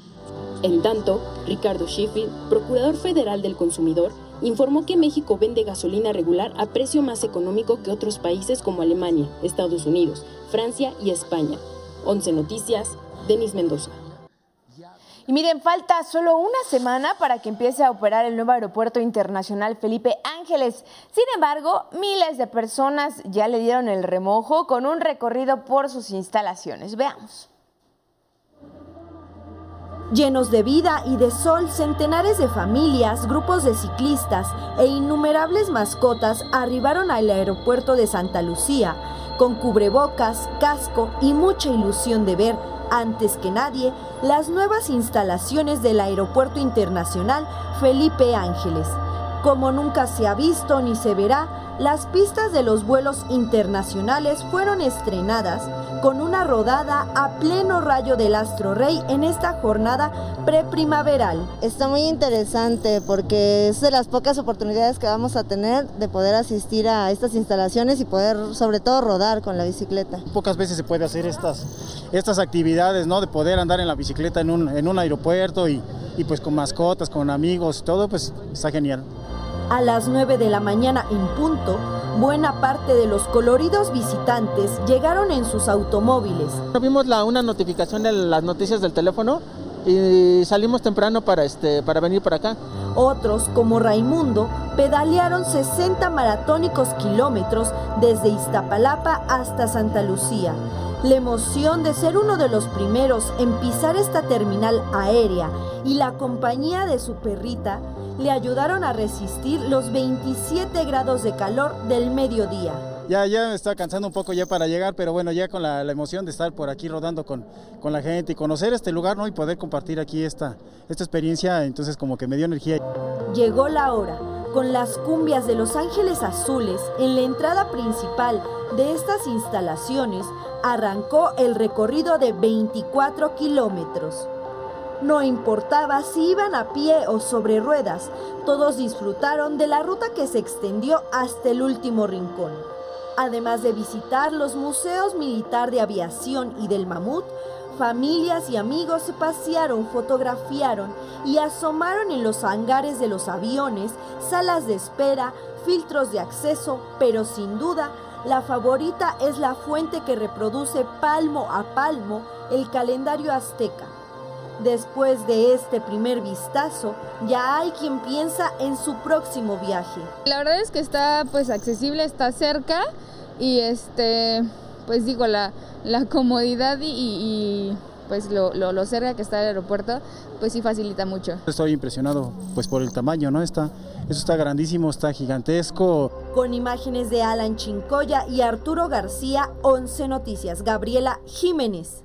En 0.63 0.81
tanto, 0.81 1.21
Ricardo 1.45 1.85
Sheffield, 1.85 2.49
procurador 2.49 2.95
federal 2.95 3.43
del 3.43 3.55
consumidor, 3.55 4.11
informó 4.41 4.83
que 4.87 4.97
México 4.97 5.37
vende 5.37 5.63
gasolina 5.63 6.11
regular 6.11 6.51
a 6.57 6.73
precio 6.73 7.03
más 7.03 7.23
económico 7.23 7.83
que 7.83 7.91
otros 7.91 8.17
países 8.17 8.63
como 8.63 8.81
Alemania, 8.81 9.29
Estados 9.43 9.85
Unidos, 9.85 10.25
Francia 10.49 10.91
y 11.03 11.11
España. 11.11 11.59
11 12.05 12.31
Noticias, 12.31 12.97
Denis 13.27 13.53
Mendoza. 13.53 13.91
Y 15.25 15.31
miren, 15.31 15.61
falta 15.61 16.03
solo 16.03 16.37
una 16.37 16.57
semana 16.67 17.15
para 17.17 17.39
que 17.39 17.49
empiece 17.49 17.83
a 17.83 17.91
operar 17.91 18.25
el 18.25 18.35
nuevo 18.35 18.51
aeropuerto 18.51 18.99
internacional 18.99 19.77
Felipe 19.77 20.17
Ángeles. 20.39 20.83
Sin 21.11 21.23
embargo, 21.33 21.85
miles 21.93 22.37
de 22.37 22.47
personas 22.47 23.21
ya 23.23 23.47
le 23.47 23.59
dieron 23.59 23.87
el 23.87 24.03
remojo 24.03 24.67
con 24.67 24.85
un 24.85 24.99
recorrido 24.99 25.63
por 25.63 25.89
sus 25.89 26.09
instalaciones. 26.09 26.97
Veamos. 26.97 27.49
Llenos 30.13 30.51
de 30.51 30.61
vida 30.61 31.01
y 31.07 31.15
de 31.15 31.31
sol, 31.31 31.71
centenares 31.71 32.37
de 32.37 32.47
familias, 32.47 33.25
grupos 33.27 33.63
de 33.63 33.73
ciclistas 33.73 34.47
e 34.77 34.85
innumerables 34.85 35.69
mascotas 35.69 36.43
arribaron 36.51 37.09
al 37.09 37.29
aeropuerto 37.29 37.95
de 37.95 38.05
Santa 38.05 38.43
Lucía, 38.43 38.95
con 39.39 39.55
cubrebocas, 39.55 40.49
casco 40.59 41.09
y 41.21 41.33
mucha 41.33 41.69
ilusión 41.69 42.25
de 42.25 42.35
ver, 42.35 42.55
antes 42.91 43.37
que 43.37 43.51
nadie, 43.51 43.93
las 44.21 44.49
nuevas 44.49 44.89
instalaciones 44.89 45.81
del 45.81 45.99
Aeropuerto 45.99 46.59
Internacional 46.59 47.47
Felipe 47.79 48.35
Ángeles. 48.35 48.87
Como 49.43 49.71
nunca 49.71 50.07
se 50.07 50.27
ha 50.27 50.35
visto 50.35 50.81
ni 50.81 50.95
se 50.95 51.15
verá, 51.15 51.47
las 51.79 52.05
pistas 52.07 52.51
de 52.51 52.61
los 52.63 52.85
vuelos 52.85 53.25
internacionales 53.29 54.43
fueron 54.51 54.81
estrenadas 54.81 55.63
con 56.01 56.21
una 56.21 56.43
rodada 56.43 57.07
a 57.15 57.39
pleno 57.39 57.81
rayo 57.81 58.15
del 58.15 58.35
astro 58.35 58.75
rey 58.75 59.01
en 59.09 59.23
esta 59.23 59.53
jornada 59.61 60.11
preprimaveral. 60.45 61.47
Está 61.61 61.87
muy 61.87 62.01
interesante 62.01 63.01
porque 63.01 63.69
es 63.69 63.81
de 63.81 63.89
las 63.89 64.07
pocas 64.07 64.37
oportunidades 64.37 64.99
que 64.99 65.07
vamos 65.07 65.35
a 65.35 65.43
tener 65.43 65.87
de 65.87 66.07
poder 66.07 66.35
asistir 66.35 66.87
a 66.87 67.09
estas 67.09 67.33
instalaciones 67.35 67.99
y 67.99 68.05
poder 68.05 68.53
sobre 68.53 68.79
todo 68.79 69.01
rodar 69.01 69.41
con 69.41 69.57
la 69.57 69.63
bicicleta. 69.63 70.19
Pocas 70.33 70.57
veces 70.57 70.77
se 70.77 70.83
puede 70.83 71.05
hacer 71.05 71.25
estas, 71.25 71.65
estas 72.11 72.37
actividades, 72.37 73.07
¿no? 73.07 73.19
De 73.21 73.27
poder 73.27 73.59
andar 73.59 73.79
en 73.79 73.87
la 73.87 73.95
bicicleta 73.95 74.41
en 74.41 74.49
un, 74.49 74.69
en 74.69 74.87
un 74.87 74.99
aeropuerto 74.99 75.67
y, 75.67 75.81
y 76.17 76.23
pues 76.25 76.39
con 76.39 76.53
mascotas, 76.53 77.09
con 77.09 77.29
amigos, 77.29 77.83
todo, 77.83 78.07
pues 78.07 78.33
está 78.51 78.69
genial. 78.69 79.03
A 79.69 79.81
las 79.81 80.07
9 80.07 80.37
de 80.37 80.49
la 80.49 80.59
mañana 80.59 81.05
en 81.09 81.25
punto, 81.35 81.77
buena 82.19 82.61
parte 82.61 82.93
de 82.93 83.07
los 83.07 83.23
coloridos 83.23 83.91
visitantes 83.91 84.71
llegaron 84.85 85.31
en 85.31 85.45
sus 85.45 85.67
automóviles. 85.67 86.51
Vimos 86.81 87.07
la, 87.07 87.23
una 87.23 87.41
notificación 87.41 88.03
de 88.03 88.11
las 88.11 88.43
noticias 88.43 88.81
del 88.81 88.93
teléfono 88.93 89.41
y 89.85 90.43
salimos 90.45 90.81
temprano 90.81 91.21
para, 91.21 91.43
este, 91.43 91.81
para 91.81 91.99
venir 91.99 92.21
para 92.21 92.37
acá. 92.37 92.55
Otros, 92.95 93.49
como 93.55 93.79
Raimundo, 93.79 94.47
pedalearon 94.75 95.45
60 95.45 96.09
maratónicos 96.09 96.89
kilómetros 96.95 97.69
desde 97.99 98.29
Iztapalapa 98.29 99.23
hasta 99.27 99.67
Santa 99.67 100.03
Lucía. 100.03 100.53
La 101.03 101.15
emoción 101.15 101.83
de 101.83 101.93
ser 101.93 102.17
uno 102.17 102.37
de 102.37 102.47
los 102.47 102.65
primeros 102.67 103.33
en 103.37 103.51
pisar 103.59 103.97
esta 103.97 104.21
terminal 104.21 104.81
aérea 104.93 105.49
y 105.83 105.95
la 105.95 106.13
compañía 106.13 106.85
de 106.85 106.97
su 106.97 107.15
perrita 107.15 107.81
le 108.19 108.31
ayudaron 108.31 108.85
a 108.85 108.93
resistir 108.93 109.59
los 109.59 109.91
27 109.91 110.85
grados 110.85 111.23
de 111.23 111.35
calor 111.35 111.75
del 111.89 112.09
mediodía. 112.09 112.71
Ya, 113.09 113.25
ya 113.25 113.49
me 113.49 113.55
está 113.55 113.75
cansando 113.75 114.07
un 114.07 114.13
poco 114.13 114.31
ya 114.31 114.45
para 114.45 114.65
llegar, 114.65 114.95
pero 114.95 115.11
bueno, 115.11 115.33
ya 115.33 115.49
con 115.49 115.61
la, 115.61 115.83
la 115.83 115.91
emoción 115.91 116.23
de 116.23 116.31
estar 116.31 116.53
por 116.53 116.69
aquí 116.69 116.87
rodando 116.87 117.25
con, 117.25 117.43
con, 117.81 117.91
la 117.91 118.01
gente 118.01 118.31
y 118.31 118.35
conocer 118.35 118.71
este 118.71 118.93
lugar, 118.93 119.17
¿no? 119.17 119.27
Y 119.27 119.31
poder 119.31 119.57
compartir 119.57 119.99
aquí 119.99 120.23
esta, 120.23 120.55
esta 120.87 121.03
experiencia, 121.03 121.65
entonces 121.65 121.97
como 121.97 122.15
que 122.17 122.27
me 122.27 122.37
dio 122.37 122.45
energía. 122.45 122.77
Llegó 123.35 123.67
la 123.67 123.93
hora, 123.93 124.17
con 124.53 124.71
las 124.71 124.97
cumbias 124.99 125.47
de 125.47 125.55
Los 125.55 125.75
Ángeles 125.75 126.21
Azules 126.21 126.79
en 126.99 127.15
la 127.15 127.21
entrada 127.21 127.69
principal 127.71 128.41
de 128.77 128.93
estas 128.93 129.25
instalaciones, 129.25 130.25
arrancó 130.61 131.31
el 131.37 131.55
recorrido 131.55 132.19
de 132.19 132.33
24 132.33 133.35
kilómetros. 133.35 134.27
No 135.01 135.23
importaba 135.23 136.03
si 136.03 136.29
iban 136.29 136.53
a 136.55 136.71
pie 136.71 137.07
o 137.07 137.19
sobre 137.19 137.59
ruedas, 137.59 138.09
todos 138.45 138.77
disfrutaron 138.77 139.57
de 139.57 139.67
la 139.67 139.81
ruta 139.81 140.11
que 140.15 140.27
se 140.27 140.37
extendió 140.37 141.01
hasta 141.11 141.49
el 141.49 141.61
último 141.61 142.05
rincón. 142.05 142.53
Además 143.17 143.63
de 143.63 143.73
visitar 143.73 144.31
los 144.31 144.55
museos 144.55 145.15
militar 145.15 145.71
de 145.71 145.81
aviación 145.81 146.55
y 146.59 146.67
del 146.67 146.85
mamut, 146.85 147.25
familias 147.77 148.49
y 148.49 148.57
amigos 148.57 149.03
se 149.03 149.13
pasearon, 149.13 149.87
fotografiaron 149.87 150.93
y 151.25 151.37
asomaron 151.37 152.11
en 152.11 152.23
los 152.23 152.43
hangares 152.43 152.99
de 152.99 153.07
los 153.07 153.27
aviones, 153.27 153.91
salas 154.29 154.67
de 154.67 154.75
espera, 154.75 155.33
filtros 155.65 156.11
de 156.11 156.19
acceso, 156.19 156.79
pero 156.99 157.25
sin 157.25 157.59
duda 157.59 157.91
la 158.25 158.41
favorita 158.41 159.17
es 159.21 159.37
la 159.37 159.53
fuente 159.53 160.01
que 160.05 160.15
reproduce 160.15 160.85
palmo 161.01 161.51
a 161.51 161.63
palmo 161.75 162.21
el 162.51 162.69
calendario 162.69 163.33
azteca. 163.33 163.85
Después 164.63 165.25
de 165.27 165.53
este 165.53 165.81
primer 165.81 166.21
vistazo, 166.21 166.95
ya 167.27 167.57
hay 167.57 167.71
quien 167.71 167.99
piensa 167.99 168.53
en 168.59 168.77
su 168.77 168.93
próximo 168.97 169.57
viaje. 169.57 169.99
La 170.25 170.37
verdad 170.37 170.61
es 170.61 170.71
que 170.71 170.79
está 170.79 171.25
pues 171.31 171.49
accesible, 171.49 172.05
está 172.05 172.31
cerca 172.31 172.83
y 173.39 173.59
este 173.59 174.43
pues 174.85 175.05
digo 175.05 175.27
la, 175.27 175.51
la 175.83 176.05
comodidad 176.05 176.79
y, 176.81 176.85
y 176.85 177.77
pues 178.07 178.29
lo, 178.29 178.53
lo, 178.53 178.71
lo, 178.71 178.85
cerca 178.85 179.15
que 179.15 179.21
está 179.21 179.41
el 179.41 179.47
aeropuerto, 179.47 179.99
pues 180.39 180.53
sí 180.53 180.61
facilita 180.61 181.05
mucho. 181.05 181.37
Estoy 181.47 181.71
impresionado 181.71 182.31
pues 182.53 182.67
por 182.67 182.81
el 182.81 182.91
tamaño, 182.91 183.31
¿no? 183.31 183.41
Está, 183.41 183.69
eso 184.09 184.19
está 184.19 184.35
grandísimo, 184.35 184.89
está 184.89 185.11
gigantesco. 185.13 186.11
Con 186.33 186.53
imágenes 186.53 187.09
de 187.09 187.23
Alan 187.23 187.55
Chincoya 187.55 188.27
y 188.27 188.41
Arturo 188.41 188.89
García, 188.89 189.49
11 189.61 190.07
Noticias, 190.07 190.63
Gabriela 190.63 191.19
Jiménez. 191.25 192.03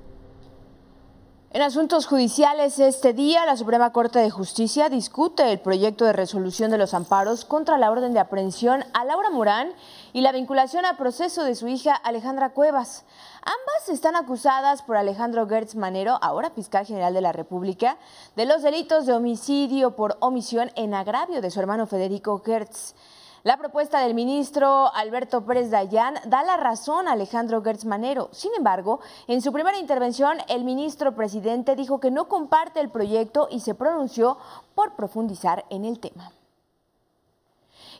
En 1.51 1.63
asuntos 1.63 2.05
judiciales, 2.05 2.77
este 2.77 3.11
día 3.11 3.43
la 3.43 3.57
Suprema 3.57 3.91
Corte 3.91 4.19
de 4.19 4.29
Justicia 4.29 4.87
discute 4.87 5.51
el 5.51 5.59
proyecto 5.59 6.05
de 6.05 6.13
resolución 6.13 6.69
de 6.69 6.77
los 6.77 6.93
amparos 6.93 7.43
contra 7.43 7.79
la 7.79 7.89
orden 7.89 8.13
de 8.13 8.19
aprehensión 8.19 8.85
a 8.93 9.03
Laura 9.03 9.31
Morán 9.31 9.73
y 10.13 10.21
la 10.21 10.31
vinculación 10.31 10.85
a 10.85 10.95
proceso 10.95 11.43
de 11.43 11.55
su 11.55 11.67
hija 11.67 11.95
Alejandra 11.95 12.51
Cuevas. 12.51 13.03
Ambas 13.41 13.89
están 13.89 14.15
acusadas 14.15 14.83
por 14.83 14.95
Alejandro 14.95 15.47
Gertz 15.47 15.73
Manero, 15.73 16.19
ahora 16.21 16.51
fiscal 16.51 16.85
general 16.85 17.15
de 17.15 17.21
la 17.21 17.31
República, 17.31 17.97
de 18.35 18.45
los 18.45 18.61
delitos 18.61 19.07
de 19.07 19.13
homicidio 19.13 19.95
por 19.95 20.17
omisión 20.19 20.71
en 20.75 20.93
agravio 20.93 21.41
de 21.41 21.49
su 21.49 21.59
hermano 21.59 21.87
Federico 21.87 22.43
Gertz. 22.45 22.93
La 23.43 23.55
propuesta 23.55 24.01
del 24.01 24.15
ministro 24.15 24.93
Alberto 24.93 25.45
Pérez 25.45 25.71
Dayán 25.71 26.15
da 26.25 26.43
la 26.43 26.57
razón 26.57 27.07
a 27.07 27.13
Alejandro 27.13 27.61
Gertz 27.63 27.85
Manero. 27.85 28.27
Sin 28.33 28.51
embargo, 28.57 28.99
en 29.27 29.41
su 29.41 29.53
primera 29.53 29.77
intervención, 29.77 30.39
el 30.49 30.65
ministro 30.65 31.15
presidente 31.15 31.77
dijo 31.77 32.01
que 32.01 32.11
no 32.11 32.27
comparte 32.27 32.81
el 32.81 32.89
proyecto 32.89 33.47
y 33.49 33.61
se 33.61 33.75
pronunció 33.75 34.37
por 34.75 34.97
profundizar 34.97 35.63
en 35.69 35.85
el 35.85 36.01
tema. 36.01 36.33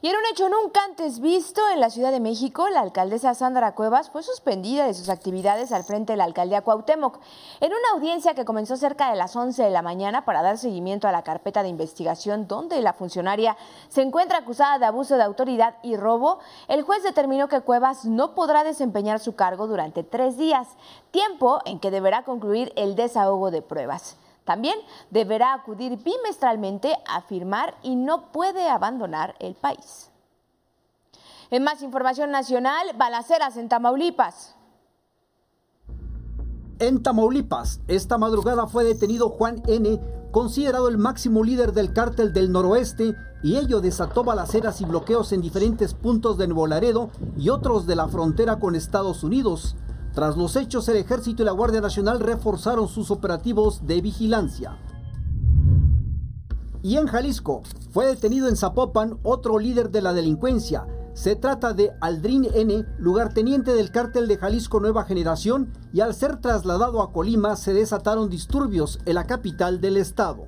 Y 0.02 0.08
en 0.08 0.16
un 0.16 0.26
hecho 0.32 0.48
nunca 0.48 0.80
antes 0.86 1.20
visto 1.20 1.62
en 1.74 1.82
la 1.82 1.90
Ciudad 1.90 2.14
de 2.14 2.22
México, 2.22 2.70
la 2.70 2.80
alcaldesa 2.80 3.34
Sandra 3.34 3.76
Cuevas 3.76 4.10
fue 4.10 4.24
suspendida 4.24 4.86
de 4.86 4.94
sus 4.94 5.10
actividades 5.10 5.74
al 5.74 5.84
frente 5.84 6.14
de 6.14 6.18
la 6.18 6.24
alcaldía 6.24 6.62
Cuauhtémoc. 6.62 7.20
En 7.60 7.74
una 7.74 7.90
audiencia 7.96 8.34
que 8.34 8.46
comenzó 8.46 8.78
cerca 8.78 9.10
de 9.10 9.18
las 9.18 9.36
11 9.36 9.62
de 9.62 9.70
la 9.72 9.82
mañana 9.82 10.24
para 10.24 10.42
dar 10.42 10.58
seguimiento 10.58 11.10
a 11.10 11.12
la 11.12 11.24
carpeta 11.24 11.64
de 11.64 11.70
investigación 11.70 12.48
donde 12.48 12.82
la 12.82 12.94
funcionaria 12.94 13.58
se 13.90 14.02
encuentra 14.02 14.38
acusada 14.38 14.80
de 14.80 14.86
abuso 14.86 15.18
de 15.18 15.24
autoridad 15.24 15.76
y 15.84 15.98
robo, 15.98 16.40
el 16.70 16.84
juez 16.84 17.04
determinó 17.04 17.50
que 17.50 17.60
Cuevas 17.60 18.06
no 18.06 18.36
podrá 18.36 18.64
desempeñar 18.64 19.20
su 19.20 19.36
cargo 19.36 19.68
durante 19.68 20.04
tres 20.04 20.38
días, 20.38 20.70
tiempo 21.12 21.60
en 21.66 21.78
que 21.78 21.92
deberá 21.92 22.24
concluir 22.24 22.72
el 22.78 22.96
desahogo 22.96 23.52
de 23.52 23.62
pruebas. 23.62 24.16
También 24.50 24.80
deberá 25.12 25.54
acudir 25.54 26.02
bimestralmente 26.04 26.98
a 27.08 27.22
firmar 27.22 27.76
y 27.84 27.96
no 27.96 28.32
puede 28.32 28.68
abandonar 28.68 29.36
el 29.38 29.54
país. 29.54 30.10
En 31.52 31.64
más 31.64 31.84
información 31.84 32.32
nacional, 32.32 32.88
balaceras 32.98 33.58
en 33.58 33.70
Tamaulipas. 33.70 34.56
En 36.80 37.04
Tamaulipas, 37.04 37.82
esta 37.88 38.18
madrugada 38.18 38.66
fue 38.66 38.84
detenido 38.84 39.30
Juan 39.30 39.62
N., 39.68 40.02
considerado 40.32 40.88
el 40.88 40.98
máximo 40.98 41.44
líder 41.44 41.74
del 41.74 41.94
cártel 41.94 42.34
del 42.34 42.52
noroeste, 42.52 43.14
y 43.44 43.58
ello 43.58 43.82
desató 43.82 44.24
balaceras 44.24 44.82
y 44.82 44.86
bloqueos 44.86 45.32
en 45.32 45.42
diferentes 45.42 45.94
puntos 45.94 46.40
de 46.40 46.48
Nuevo 46.48 46.66
Laredo 46.66 47.12
y 47.38 47.50
otros 47.50 47.86
de 47.86 47.96
la 47.96 48.08
frontera 48.08 48.58
con 48.58 48.74
Estados 48.74 49.24
Unidos. 49.24 49.76
Tras 50.20 50.36
los 50.36 50.58
hechos, 50.58 50.90
el 50.90 50.98
Ejército 50.98 51.44
y 51.44 51.46
la 51.46 51.54
Guardia 51.54 51.80
Nacional 51.80 52.20
reforzaron 52.20 52.90
sus 52.90 53.10
operativos 53.10 53.88
de 53.88 54.02
vigilancia. 54.02 54.78
Y 56.84 56.98
en 56.98 57.08
Jalisco, 57.08 57.62
fue 57.92 58.06
detenido 58.06 58.50
en 58.50 58.58
Zapopan 58.58 59.18
otro 59.24 59.60
líder 59.60 59.92
de 59.92 60.02
la 60.02 60.12
delincuencia. 60.12 60.86
Se 61.14 61.38
trata 61.38 61.72
de 61.72 61.94
Aldrin 62.02 62.50
N., 62.54 62.86
lugarteniente 62.98 63.74
del 63.74 63.92
cártel 63.92 64.28
de 64.28 64.36
Jalisco 64.36 64.82
Nueva 64.82 65.06
Generación, 65.06 65.72
y 65.94 66.02
al 66.02 66.14
ser 66.14 66.42
trasladado 66.42 67.02
a 67.02 67.14
Colima 67.14 67.56
se 67.56 67.74
desataron 67.74 68.30
disturbios 68.30 69.00
en 69.06 69.16
la 69.16 69.24
capital 69.24 69.80
del 69.80 69.96
estado. 69.96 70.48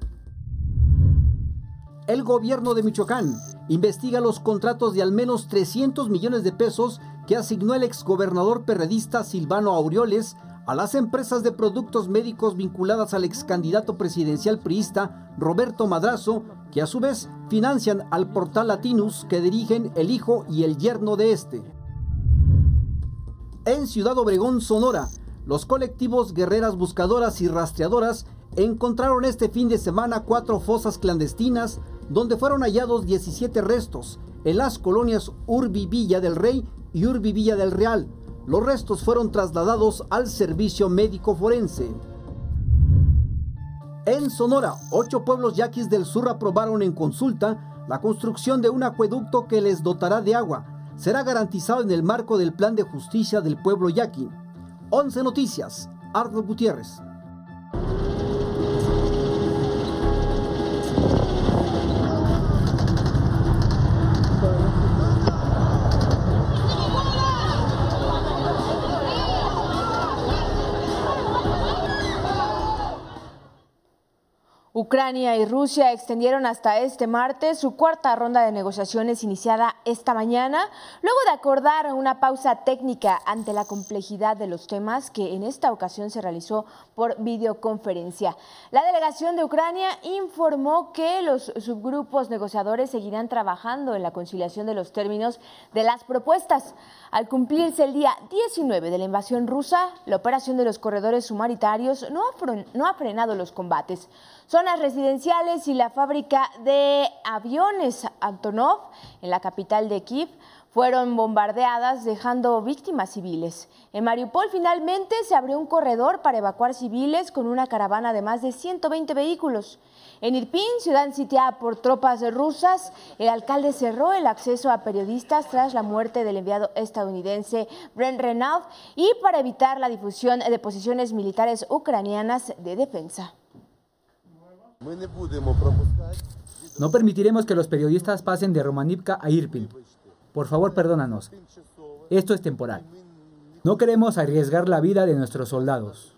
El 2.08 2.24
gobierno 2.24 2.74
de 2.74 2.84
Michoacán 2.84 3.38
investiga 3.70 4.20
los 4.20 4.42
contratos 4.42 4.94
de 4.96 5.02
al 5.02 5.14
menos 5.14 5.48
300 5.48 6.10
millones 6.10 6.44
de 6.44 6.52
pesos 6.52 7.00
que 7.28 7.36
asignó 7.36 7.74
el 7.74 7.84
exgobernador 7.84 8.64
perredista 8.64 9.24
Silvano 9.24 9.72
Aureoles 9.72 10.36
a 10.68 10.76
las 10.76 10.96
empresas 10.96 11.44
de 11.44 11.52
productos 11.52 12.08
médicos 12.08 12.56
vinculadas 12.56 13.14
al 13.14 13.24
ex 13.24 13.44
candidato 13.44 13.98
presidencial 13.98 14.60
priista 14.60 15.34
Roberto 15.38 15.88
Madrazo, 15.88 16.44
que 16.72 16.82
a 16.82 16.88
su 16.88 17.00
vez 17.00 17.30
financian 17.50 18.04
al 18.12 18.32
portal 18.32 18.68
Latinus 18.68 19.26
que 19.30 19.42
dirigen 19.42 19.92
el 19.96 20.12
hijo 20.12 20.46
y 20.50 20.64
el 20.64 20.78
yerno 20.78 21.16
de 21.16 21.32
este. 21.32 21.64
En 23.66 23.88
Ciudad 23.88 24.18
Obregón, 24.18 24.62
Sonora, 24.62 25.10
los 25.46 25.66
colectivos 25.66 26.34
Guerreras 26.34 26.76
Buscadoras 26.76 27.42
y 27.42 27.48
Rastreadoras 27.48 28.26
encontraron 28.56 29.26
este 29.26 29.50
fin 29.50 29.70
de 29.70 29.78
semana 29.78 30.24
cuatro 30.24 30.60
fosas 30.60 30.98
clandestinas 30.98 31.80
donde 32.10 32.38
fueron 32.38 32.62
hallados 32.62 33.06
17 33.06 33.62
restos 33.62 34.20
en 34.44 34.58
las 34.58 34.80
colonias 34.80 35.32
Urbi 35.48 35.86
Villa 35.88 36.20
del 36.20 36.36
Rey 36.36 36.66
y 36.94 37.06
Urbi 37.06 37.32
Villa 37.32 37.56
del 37.56 37.72
Real. 37.72 38.08
Los 38.48 38.66
restos 38.66 39.04
fueron 39.04 39.32
trasladados 39.32 40.04
al 40.10 40.28
servicio 40.28 40.90
médico 40.90 41.36
forense. 41.36 41.90
En 44.06 44.30
Sonora, 44.30 44.76
ocho 44.92 45.24
pueblos 45.24 45.56
yaquis 45.56 45.90
del 45.90 46.06
sur 46.06 46.28
aprobaron 46.28 46.82
en 46.82 46.92
consulta 46.92 47.86
la 47.88 48.02
construcción 48.02 48.62
de 48.62 48.70
un 48.70 48.84
acueducto 48.84 49.48
que 49.48 49.62
les 49.62 49.84
dotará 49.84 50.22
de 50.22 50.36
agua. 50.36 50.66
Será 50.96 51.24
garantizado 51.24 51.82
en 51.82 51.92
el 51.92 52.04
marco 52.04 52.38
del 52.38 52.54
Plan 52.54 52.76
de 52.76 52.84
Justicia 52.84 53.42
del 53.42 53.62
Pueblo 53.62 53.90
Yaqui. 53.90 54.30
11 54.90 55.24
Noticias, 55.24 55.90
Arnold 56.14 56.48
Gutiérrez. 56.48 57.02
Ucrania 74.82 75.38
y 75.38 75.46
Rusia 75.46 75.92
extendieron 75.92 76.48
hasta 76.48 76.80
este 76.80 77.06
martes 77.06 77.60
su 77.60 77.76
cuarta 77.76 78.16
ronda 78.16 78.44
de 78.44 78.52
negociaciones 78.52 79.24
iniciada 79.24 79.76
esta 79.86 80.16
mañana, 80.16 80.58
luego 81.04 81.20
de 81.26 81.34
acordar 81.34 81.94
una 81.94 82.20
pausa 82.20 82.64
técnica 82.64 83.22
ante 83.28 83.54
la 83.54 83.66
complejidad 83.66 84.38
de 84.38 84.48
los 84.48 84.66
temas 84.66 85.12
que 85.12 85.36
en 85.36 85.44
esta 85.44 85.72
ocasión 85.72 86.10
se 86.10 86.20
realizó 86.20 86.66
por 86.96 87.16
videoconferencia. 87.22 88.36
La 88.72 88.84
delegación 88.84 89.36
de 89.36 89.44
Ucrania 89.44 89.90
informó 90.02 90.92
que 90.94 91.22
los 91.22 91.54
subgrupos 91.60 92.32
negociadores 92.32 92.90
seguirán 92.90 93.30
trabajando 93.30 93.94
en 93.94 94.02
la 94.02 94.10
conciliación 94.10 94.66
de 94.66 94.74
los 94.74 94.94
términos 94.94 95.40
de 95.76 95.84
las 95.84 96.04
propuestas. 96.06 96.74
Al 97.12 97.28
cumplirse 97.28 97.84
el 97.84 97.94
día 97.94 98.16
19 98.30 98.90
de 98.90 98.98
la 98.98 99.04
invasión 99.04 99.46
rusa, 99.46 99.90
la 100.06 100.16
operación 100.16 100.56
de 100.56 100.64
los 100.64 100.80
corredores 100.80 101.30
humanitarios 101.30 102.10
no 102.10 102.24
ha, 102.86 102.94
frenado 102.94 103.36
los 103.36 103.52
combates. 103.52 104.08
Zonas 104.48 104.80
residenciales 104.80 105.68
y 105.68 105.74
la 105.74 105.90
fábrica 105.90 106.50
de 106.64 107.10
aviones 107.26 108.08
Antonov 108.22 108.92
en 109.22 109.30
la 109.30 109.42
capital 109.42 109.90
de 109.90 110.04
Kiev 110.04 110.30
fueron 110.72 111.18
bombardeadas 111.18 112.06
dejando 112.06 112.62
víctimas 112.62 113.12
civiles. 113.12 113.68
En 113.92 114.06
Mariupol 114.06 114.46
finalmente 114.52 115.16
se 115.28 115.36
abrió 115.36 115.60
un 115.60 115.68
corredor 115.68 116.22
para 116.22 116.38
evacuar 116.38 116.74
civiles 116.74 117.32
con 117.32 117.46
una 117.46 117.68
caravana 117.68 118.14
de 118.14 118.22
más 118.22 118.42
de 118.42 118.54
120 118.54 119.14
vehículos. 119.14 119.80
En 120.22 120.36
Irpin, 120.36 120.62
ciudad 120.80 121.12
sitiada 121.14 121.60
por 121.60 121.76
tropas 121.76 122.22
rusas, 122.34 122.94
el 123.20 123.28
alcalde 123.28 123.74
cerró 123.74 124.14
el 124.14 124.28
acceso 124.28 124.72
a 124.72 124.84
periodistas 124.84 125.50
tras 125.50 125.74
la 125.74 125.84
muerte 125.84 126.24
del 126.24 126.38
enviado 126.38 126.72
estadounidense 126.76 127.68
Brent 127.94 128.22
Renaud 128.22 128.64
y 128.96 129.12
para 129.22 129.40
evitar 129.40 129.78
la 129.80 129.90
difusión 129.90 130.40
de 130.40 130.60
posiciones 130.60 131.12
militares 131.12 131.66
ucranianas 131.70 132.54
de 132.58 132.76
defensa. 132.78 133.34
No 136.80 136.90
permitiremos 136.92 137.46
que 137.46 137.56
los 137.56 137.68
periodistas 137.68 138.24
pasen 138.24 138.54
de 138.54 138.64
Romanivka 138.64 139.20
a 139.22 139.30
Irpin. 139.30 139.68
Por 140.34 140.48
favor, 140.48 140.74
perdónanos. 140.74 141.32
Esto 142.10 142.34
es 142.34 142.42
temporal. 142.42 142.84
No 143.64 143.78
queremos 143.78 144.18
arriesgar 144.18 144.68
la 144.68 144.80
vida 144.80 145.06
de 145.06 145.16
nuestros 145.16 145.50
soldados. 145.50 146.16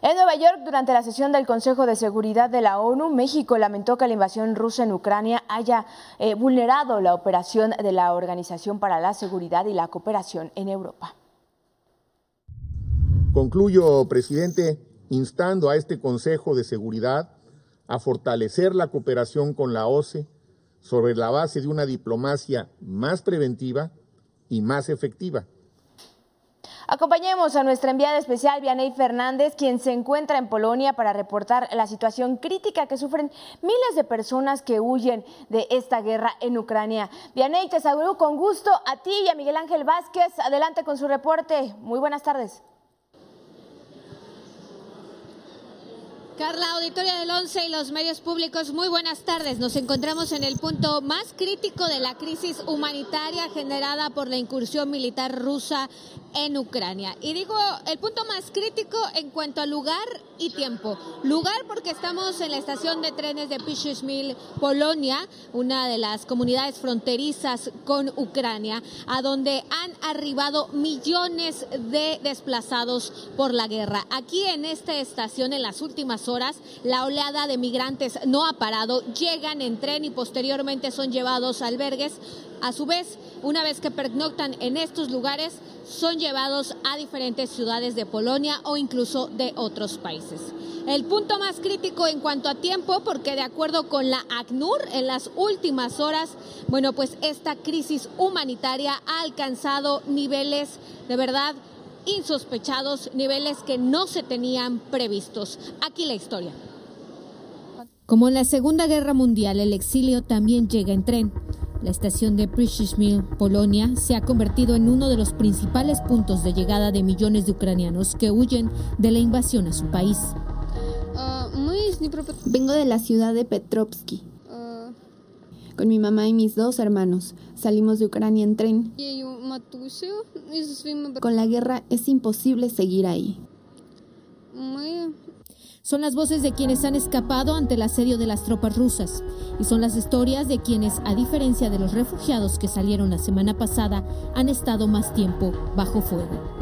En 0.00 0.14
Nueva 0.14 0.36
York, 0.36 0.60
durante 0.64 0.92
la 0.92 1.02
sesión 1.02 1.32
del 1.32 1.44
Consejo 1.44 1.84
de 1.84 1.96
Seguridad 1.96 2.48
de 2.50 2.60
la 2.60 2.78
ONU, 2.78 3.10
México 3.10 3.58
lamentó 3.58 3.98
que 3.98 4.06
la 4.06 4.12
invasión 4.12 4.54
rusa 4.54 4.84
en 4.84 4.92
Ucrania 4.92 5.42
haya 5.48 5.86
eh, 6.20 6.34
vulnerado 6.34 7.00
la 7.00 7.14
operación 7.14 7.72
de 7.82 7.90
la 7.90 8.12
Organización 8.12 8.78
para 8.78 9.00
la 9.00 9.12
Seguridad 9.12 9.66
y 9.66 9.74
la 9.74 9.88
Cooperación 9.88 10.52
en 10.54 10.68
Europa. 10.68 11.16
Concluyo, 13.32 14.06
presidente, 14.08 14.78
instando 15.10 15.68
a 15.68 15.76
este 15.76 15.98
Consejo 15.98 16.54
de 16.54 16.62
Seguridad 16.62 17.30
a 17.88 17.98
fortalecer 17.98 18.76
la 18.76 18.88
cooperación 18.88 19.52
con 19.52 19.72
la 19.72 19.88
OCE 19.88 20.28
sobre 20.88 21.14
la 21.14 21.28
base 21.28 21.60
de 21.60 21.68
una 21.68 21.84
diplomacia 21.84 22.70
más 22.80 23.20
preventiva 23.20 23.90
y 24.48 24.62
más 24.62 24.88
efectiva. 24.88 25.44
Acompañemos 26.86 27.54
a 27.56 27.62
nuestra 27.62 27.90
enviada 27.90 28.16
especial, 28.16 28.62
Vianey 28.62 28.92
Fernández, 28.92 29.54
quien 29.54 29.78
se 29.78 29.92
encuentra 29.92 30.38
en 30.38 30.48
Polonia 30.48 30.94
para 30.94 31.12
reportar 31.12 31.68
la 31.72 31.86
situación 31.86 32.38
crítica 32.38 32.86
que 32.86 32.96
sufren 32.96 33.30
miles 33.60 33.94
de 33.96 34.04
personas 34.04 34.62
que 34.62 34.80
huyen 34.80 35.22
de 35.50 35.66
esta 35.70 36.00
guerra 36.00 36.32
en 36.40 36.56
Ucrania. 36.56 37.10
Vianey, 37.34 37.68
te 37.68 37.80
saludo 37.80 38.16
con 38.16 38.38
gusto 38.38 38.70
a 38.86 39.02
ti 39.02 39.12
y 39.26 39.28
a 39.28 39.34
Miguel 39.34 39.58
Ángel 39.58 39.84
Vázquez. 39.84 40.38
Adelante 40.38 40.84
con 40.84 40.96
su 40.96 41.06
reporte. 41.06 41.74
Muy 41.80 41.98
buenas 41.98 42.22
tardes. 42.22 42.62
Carla, 46.38 46.70
auditoria 46.76 47.16
del 47.18 47.30
11 47.32 47.66
y 47.66 47.68
los 47.68 47.90
medios 47.90 48.20
públicos, 48.20 48.70
muy 48.70 48.86
buenas 48.86 49.22
tardes. 49.22 49.58
Nos 49.58 49.74
encontramos 49.74 50.30
en 50.30 50.44
el 50.44 50.56
punto 50.56 51.00
más 51.00 51.34
crítico 51.36 51.84
de 51.88 51.98
la 51.98 52.16
crisis 52.16 52.62
humanitaria 52.64 53.50
generada 53.50 54.10
por 54.10 54.28
la 54.28 54.36
incursión 54.36 54.88
militar 54.88 55.36
rusa 55.36 55.90
en 56.36 56.56
Ucrania. 56.56 57.16
Y 57.20 57.32
digo 57.32 57.56
el 57.86 57.98
punto 57.98 58.24
más 58.26 58.52
crítico 58.52 58.96
en 59.16 59.30
cuanto 59.30 59.60
a 59.60 59.66
lugar 59.66 60.06
y 60.38 60.50
tiempo. 60.50 60.96
Lugar 61.24 61.64
porque 61.66 61.90
estamos 61.90 62.40
en 62.40 62.52
la 62.52 62.58
estación 62.58 63.02
de 63.02 63.12
trenes 63.12 63.48
de 63.48 63.58
Piszczmil, 63.58 64.36
Polonia, 64.60 65.18
una 65.52 65.88
de 65.88 65.98
las 65.98 66.26
comunidades 66.26 66.76
fronterizas 66.76 67.70
con 67.84 68.12
Ucrania, 68.16 68.82
a 69.06 69.22
donde 69.22 69.64
han 69.70 69.92
arribado 70.02 70.68
millones 70.68 71.66
de 71.70 72.20
desplazados 72.22 73.12
por 73.36 73.52
la 73.52 73.66
guerra. 73.66 74.06
Aquí 74.10 74.44
en 74.44 74.64
esta 74.64 74.94
estación 74.96 75.52
en 75.52 75.62
las 75.62 75.82
últimas 75.82 76.27
horas 76.28 76.56
la 76.84 77.04
oleada 77.04 77.46
de 77.46 77.58
migrantes 77.58 78.18
no 78.26 78.46
ha 78.46 78.54
parado, 78.54 79.02
llegan 79.14 79.62
en 79.62 79.78
tren 79.78 80.04
y 80.04 80.10
posteriormente 80.10 80.90
son 80.90 81.12
llevados 81.12 81.62
a 81.62 81.66
albergues. 81.66 82.12
A 82.60 82.72
su 82.72 82.86
vez, 82.86 83.18
una 83.42 83.62
vez 83.62 83.80
que 83.80 83.90
pernoctan 83.90 84.56
en 84.60 84.76
estos 84.76 85.10
lugares, 85.10 85.54
son 85.88 86.18
llevados 86.18 86.74
a 86.84 86.96
diferentes 86.96 87.50
ciudades 87.50 87.94
de 87.94 88.04
Polonia 88.04 88.60
o 88.64 88.76
incluso 88.76 89.28
de 89.28 89.52
otros 89.56 89.98
países. 89.98 90.40
El 90.86 91.04
punto 91.04 91.38
más 91.38 91.60
crítico 91.60 92.06
en 92.06 92.20
cuanto 92.20 92.48
a 92.48 92.54
tiempo, 92.54 93.00
porque 93.04 93.34
de 93.34 93.42
acuerdo 93.42 93.88
con 93.88 94.10
la 94.10 94.24
ACNUR, 94.30 94.88
en 94.92 95.06
las 95.06 95.30
últimas 95.36 96.00
horas, 96.00 96.30
bueno, 96.68 96.92
pues 96.94 97.16
esta 97.20 97.56
crisis 97.56 98.08
humanitaria 98.16 99.02
ha 99.06 99.20
alcanzado 99.20 100.02
niveles 100.06 100.78
de 101.08 101.16
verdad 101.16 101.54
insospechados, 102.16 103.10
niveles 103.14 103.58
que 103.58 103.78
no 103.78 104.06
se 104.06 104.22
tenían 104.22 104.78
previstos. 104.78 105.58
Aquí 105.86 106.06
la 106.06 106.14
historia. 106.14 106.52
Como 108.06 108.28
en 108.28 108.34
la 108.34 108.44
Segunda 108.44 108.86
Guerra 108.86 109.12
Mundial, 109.14 109.60
el 109.60 109.72
exilio 109.72 110.22
también 110.22 110.68
llega 110.68 110.92
en 110.92 111.04
tren. 111.04 111.32
La 111.82 111.90
estación 111.90 112.36
de 112.36 112.48
Przyszmil, 112.48 113.22
Polonia, 113.22 113.94
se 113.96 114.16
ha 114.16 114.22
convertido 114.22 114.74
en 114.74 114.88
uno 114.88 115.08
de 115.08 115.16
los 115.16 115.32
principales 115.32 116.00
puntos 116.00 116.42
de 116.42 116.52
llegada 116.52 116.90
de 116.90 117.02
millones 117.02 117.46
de 117.46 117.52
ucranianos 117.52 118.14
que 118.14 118.30
huyen 118.30 118.70
de 118.96 119.10
la 119.10 119.18
invasión 119.18 119.68
a 119.68 119.72
su 119.72 119.86
país. 119.86 120.18
Vengo 122.44 122.72
de 122.72 122.84
la 122.84 122.98
ciudad 122.98 123.34
de 123.34 123.44
Petrovsky. 123.44 124.22
Con 125.78 125.86
mi 125.86 126.00
mamá 126.00 126.26
y 126.26 126.32
mis 126.32 126.56
dos 126.56 126.80
hermanos. 126.80 127.36
Salimos 127.54 128.00
de 128.00 128.06
Ucrania 128.06 128.42
en 128.42 128.56
tren. 128.56 128.92
Con 131.20 131.36
la 131.36 131.46
guerra 131.46 131.84
es 131.88 132.08
imposible 132.08 132.68
seguir 132.68 133.06
ahí. 133.06 133.38
Son 135.82 136.00
las 136.00 136.16
voces 136.16 136.42
de 136.42 136.52
quienes 136.52 136.84
han 136.84 136.96
escapado 136.96 137.54
ante 137.54 137.74
el 137.74 137.82
asedio 137.82 138.18
de 138.18 138.26
las 138.26 138.42
tropas 138.42 138.76
rusas 138.76 139.22
y 139.60 139.64
son 139.64 139.80
las 139.80 139.94
historias 139.94 140.48
de 140.48 140.60
quienes, 140.60 140.94
a 141.04 141.14
diferencia 141.14 141.70
de 141.70 141.78
los 141.78 141.92
refugiados 141.92 142.58
que 142.58 142.66
salieron 142.66 143.10
la 143.10 143.18
semana 143.18 143.56
pasada, 143.56 144.04
han 144.34 144.48
estado 144.48 144.88
más 144.88 145.14
tiempo 145.14 145.52
bajo 145.76 146.02
fuego. 146.02 146.58